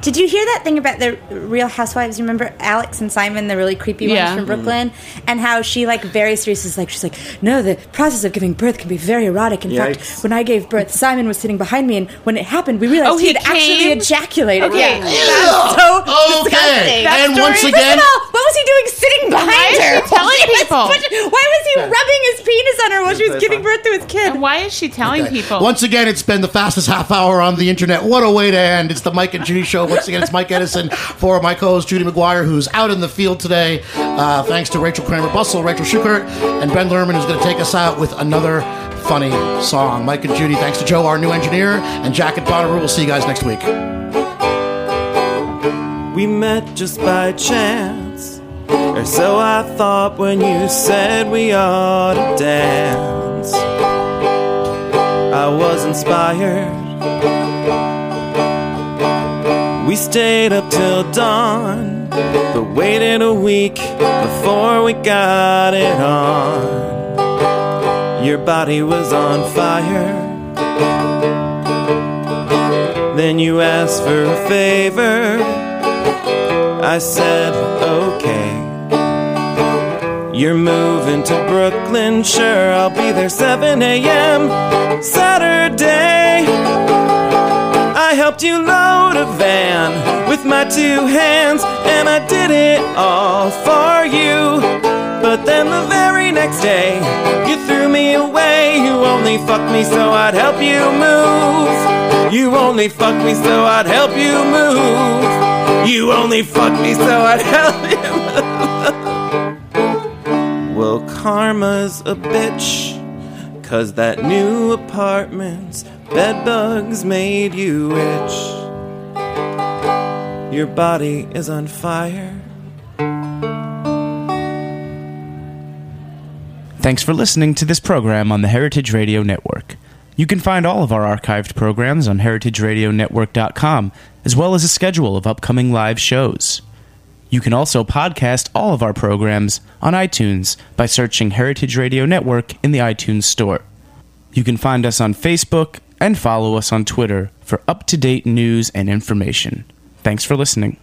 Did 0.00 0.16
you 0.16 0.28
hear 0.28 0.44
that 0.44 0.60
thing 0.64 0.78
about 0.78 1.00
the 1.00 1.18
Real 1.30 1.66
Housewives? 1.68 2.18
You 2.18 2.24
remember 2.24 2.54
Alex 2.60 3.00
and 3.00 3.10
Simon, 3.10 3.48
the 3.48 3.56
really 3.56 3.74
creepy 3.74 4.06
Yeah. 4.06 4.26
ones 4.26 4.28
from 4.28 4.38
mm-hmm. 4.48 4.64
Brooklyn, 4.64 4.92
and 5.26 5.40
how 5.40 5.60
she 5.62 5.86
like 5.86 6.02
very 6.02 6.36
seriously 6.36 6.68
is 6.70 6.78
like 6.78 6.88
she's 6.88 7.02
like, 7.02 7.14
no, 7.42 7.62
the 7.62 7.74
process 7.92 8.22
of 8.24 8.32
giving 8.32 8.52
birth 8.52 8.78
can 8.78 8.88
be 8.88 8.96
very 8.96 9.26
erotic. 9.26 9.64
In 9.64 9.72
Yikes. 9.72 9.96
fact, 9.96 10.22
when 10.22 10.32
I 10.32 10.42
gave 10.44 10.68
birth, 10.70 10.90
Simon 10.92 11.26
was 11.26 11.36
sitting 11.36 11.58
behind 11.58 11.86
me, 11.88 11.96
and 11.96 12.10
when 12.22 12.36
it 12.36 12.44
happened, 12.46 12.80
we 12.80 12.86
realized 12.86 13.10
Oh, 13.12 13.18
he 13.18 13.28
he 13.28 13.34
had 13.34 13.44
actually 13.44 13.92
ejaculated. 13.92 14.70
Okay. 14.70 14.98
Yeah, 14.98 15.04
that's 15.04 15.74
so 15.76 15.98
Okay. 15.98 16.44
disgusting. 16.44 17.04
That 17.04 17.18
And 17.24 17.34
story- 17.34 17.42
once 17.42 17.60
First 17.62 17.74
again- 17.74 17.98
of 17.98 18.04
all, 18.04 18.20
what 18.30 18.44
was 18.46 18.56
he 18.56 18.64
doing 18.64 18.86
sitting 18.86 19.30
behind 19.30 19.48
why 19.50 19.68
is 19.72 19.78
her? 19.78 19.94
she 19.98 20.14
telling 20.14 20.46
people? 20.58 20.86
pushing- 20.86 21.30
why 21.30 21.44
was 21.52 21.62
he 21.74 21.80
rubbing 21.82 22.22
his 22.30 22.40
penis 22.46 22.78
on 22.84 22.90
her 22.92 23.02
while 23.02 23.14
she 23.16 23.28
was 23.28 23.40
giving 23.42 23.62
birth 23.62 23.82
to 23.82 23.90
his 23.90 24.04
kid? 24.06 24.32
and 24.32 24.40
why 24.40 24.58
is 24.58 24.72
she 24.72 24.88
telling 24.88 25.26
people? 25.26 25.60
Once 25.60 25.82
again, 25.82 26.06
it's 26.06 26.22
been 26.22 26.40
the 26.40 26.48
fastest 26.48 26.86
half 26.86 27.10
hour 27.10 27.40
on 27.42 27.56
the 27.56 27.68
internet. 27.68 28.04
What 28.04 28.22
a 28.22 28.30
way 28.30 28.50
to 28.52 28.56
end. 28.58 28.90
It's 28.92 29.00
the 29.00 29.12
Mike 29.12 29.34
and 29.34 29.44
Judy 29.44 29.64
show. 29.64 29.87
Once 29.88 30.06
again, 30.08 30.22
it's 30.22 30.32
Mike 30.32 30.50
Edison 30.50 30.90
for 30.90 31.40
my 31.40 31.54
co 31.54 31.68
host, 31.68 31.88
Judy 31.88 32.04
McGuire, 32.04 32.44
who's 32.44 32.68
out 32.68 32.90
in 32.90 33.00
the 33.00 33.08
field 33.08 33.40
today. 33.40 33.82
Uh, 33.94 34.42
thanks 34.42 34.68
to 34.70 34.78
Rachel 34.78 35.04
Kramer 35.04 35.28
Bussel, 35.28 35.64
Rachel 35.64 35.84
Shukert, 35.84 36.26
and 36.62 36.72
Ben 36.72 36.88
Lerman, 36.88 37.14
who's 37.14 37.24
going 37.24 37.38
to 37.38 37.44
take 37.44 37.58
us 37.58 37.74
out 37.74 37.98
with 37.98 38.12
another 38.18 38.60
funny 39.08 39.30
song. 39.62 40.04
Mike 40.04 40.24
and 40.24 40.34
Judy, 40.34 40.54
thanks 40.54 40.78
to 40.78 40.84
Joe, 40.84 41.06
our 41.06 41.18
new 41.18 41.30
engineer, 41.30 41.72
and 41.72 42.12
Jack 42.14 42.36
at 42.36 42.46
Bonnaroo. 42.46 42.78
We'll 42.78 42.88
see 42.88 43.02
you 43.02 43.08
guys 43.08 43.26
next 43.26 43.42
week. 43.42 43.60
We 46.14 46.26
met 46.26 46.74
just 46.74 46.98
by 46.98 47.32
chance, 47.32 48.40
or 48.68 49.04
so 49.04 49.38
I 49.38 49.62
thought 49.76 50.18
when 50.18 50.40
you 50.40 50.68
said 50.68 51.30
we 51.30 51.52
ought 51.52 52.14
to 52.14 52.36
dance. 52.42 53.52
I 55.32 55.48
was 55.48 55.84
inspired. 55.84 57.37
We 59.88 59.96
stayed 59.96 60.52
up 60.52 60.70
till 60.70 61.10
dawn, 61.12 62.08
but 62.10 62.74
waited 62.74 63.22
a 63.22 63.32
week 63.32 63.76
before 63.76 64.84
we 64.84 64.92
got 64.92 65.72
it 65.72 65.98
on. 65.98 68.22
Your 68.22 68.36
body 68.36 68.82
was 68.82 69.14
on 69.14 69.50
fire. 69.54 70.12
Then 73.16 73.38
you 73.38 73.62
asked 73.62 74.02
for 74.02 74.24
a 74.24 74.36
favor. 74.46 75.38
I 76.84 76.98
said, 76.98 77.54
okay. 77.82 78.58
You're 80.38 80.54
moving 80.54 81.22
to 81.22 81.46
Brooklyn, 81.48 82.24
sure, 82.24 82.74
I'll 82.74 82.90
be 82.90 83.10
there 83.12 83.30
7 83.30 83.80
a.m. 83.80 85.02
Saturday. 85.02 87.07
I 88.08 88.14
helped 88.14 88.42
you 88.42 88.56
load 88.56 89.16
a 89.18 89.26
van 89.36 89.92
with 90.30 90.46
my 90.46 90.64
two 90.64 91.04
hands, 91.06 91.62
and 91.84 92.08
I 92.08 92.26
did 92.26 92.50
it 92.50 92.80
all 92.96 93.50
for 93.50 94.06
you. 94.06 94.62
But 95.20 95.44
then 95.44 95.66
the 95.66 95.86
very 95.88 96.32
next 96.32 96.62
day, 96.62 96.96
you 97.46 97.56
threw 97.66 97.86
me 97.86 98.14
away. 98.14 98.78
You 98.78 99.04
only 99.04 99.36
fucked 99.36 99.70
me 99.70 99.84
so 99.84 100.12
I'd 100.12 100.32
help 100.32 100.56
you 100.56 100.90
move. 101.06 102.32
You 102.32 102.56
only 102.56 102.88
fucked 102.88 103.22
me 103.22 103.34
so 103.34 103.64
I'd 103.66 103.84
help 103.84 104.16
you 104.16 104.42
move. 104.56 105.86
You 105.86 106.10
only 106.10 106.42
fucked 106.42 106.80
me 106.80 106.94
so 106.94 107.20
I'd 107.32 107.42
help 107.42 107.76
you 107.92 108.10
move. 110.64 110.76
well, 110.78 111.00
karma's 111.20 112.00
a 112.06 112.14
bitch. 112.14 112.96
Cause 113.62 113.92
that 113.92 114.22
new 114.24 114.72
apartment's 114.72 115.84
bedbugs 116.10 117.04
made 117.04 117.54
you 117.54 117.96
itch. 117.96 118.58
Your 120.52 120.66
body 120.66 121.28
is 121.34 121.48
on 121.48 121.66
fire. 121.66 122.34
Thanks 126.80 127.02
for 127.02 127.12
listening 127.12 127.54
to 127.56 127.64
this 127.64 127.80
program 127.80 128.32
on 128.32 128.40
the 128.40 128.48
Heritage 128.48 128.92
Radio 128.94 129.22
Network. 129.22 129.76
You 130.16 130.26
can 130.26 130.40
find 130.40 130.66
all 130.66 130.82
of 130.82 130.92
our 130.92 131.04
archived 131.04 131.54
programs 131.54 132.08
on 132.08 132.18
heritageradionetwork.com, 132.20 133.92
as 134.24 134.34
well 134.34 134.54
as 134.54 134.64
a 134.64 134.68
schedule 134.68 135.16
of 135.16 135.26
upcoming 135.26 135.72
live 135.72 136.00
shows. 136.00 136.62
You 137.30 137.40
can 137.40 137.52
also 137.52 137.84
podcast 137.84 138.48
all 138.54 138.72
of 138.72 138.82
our 138.82 138.94
programs 138.94 139.60
on 139.82 139.92
iTunes 139.92 140.56
by 140.76 140.86
searching 140.86 141.32
Heritage 141.32 141.76
Radio 141.76 142.06
Network 142.06 142.54
in 142.64 142.72
the 142.72 142.78
iTunes 142.78 143.24
Store. 143.24 143.60
You 144.32 144.42
can 144.42 144.56
find 144.56 144.86
us 144.86 145.00
on 145.00 145.14
Facebook 145.14 145.80
and 146.00 146.18
follow 146.18 146.56
us 146.56 146.72
on 146.72 146.84
Twitter 146.84 147.30
for 147.40 147.60
up 147.66 147.86
to 147.86 147.96
date 147.96 148.26
news 148.26 148.70
and 148.70 148.88
information. 148.88 149.64
Thanks 150.02 150.24
for 150.24 150.36
listening. 150.36 150.78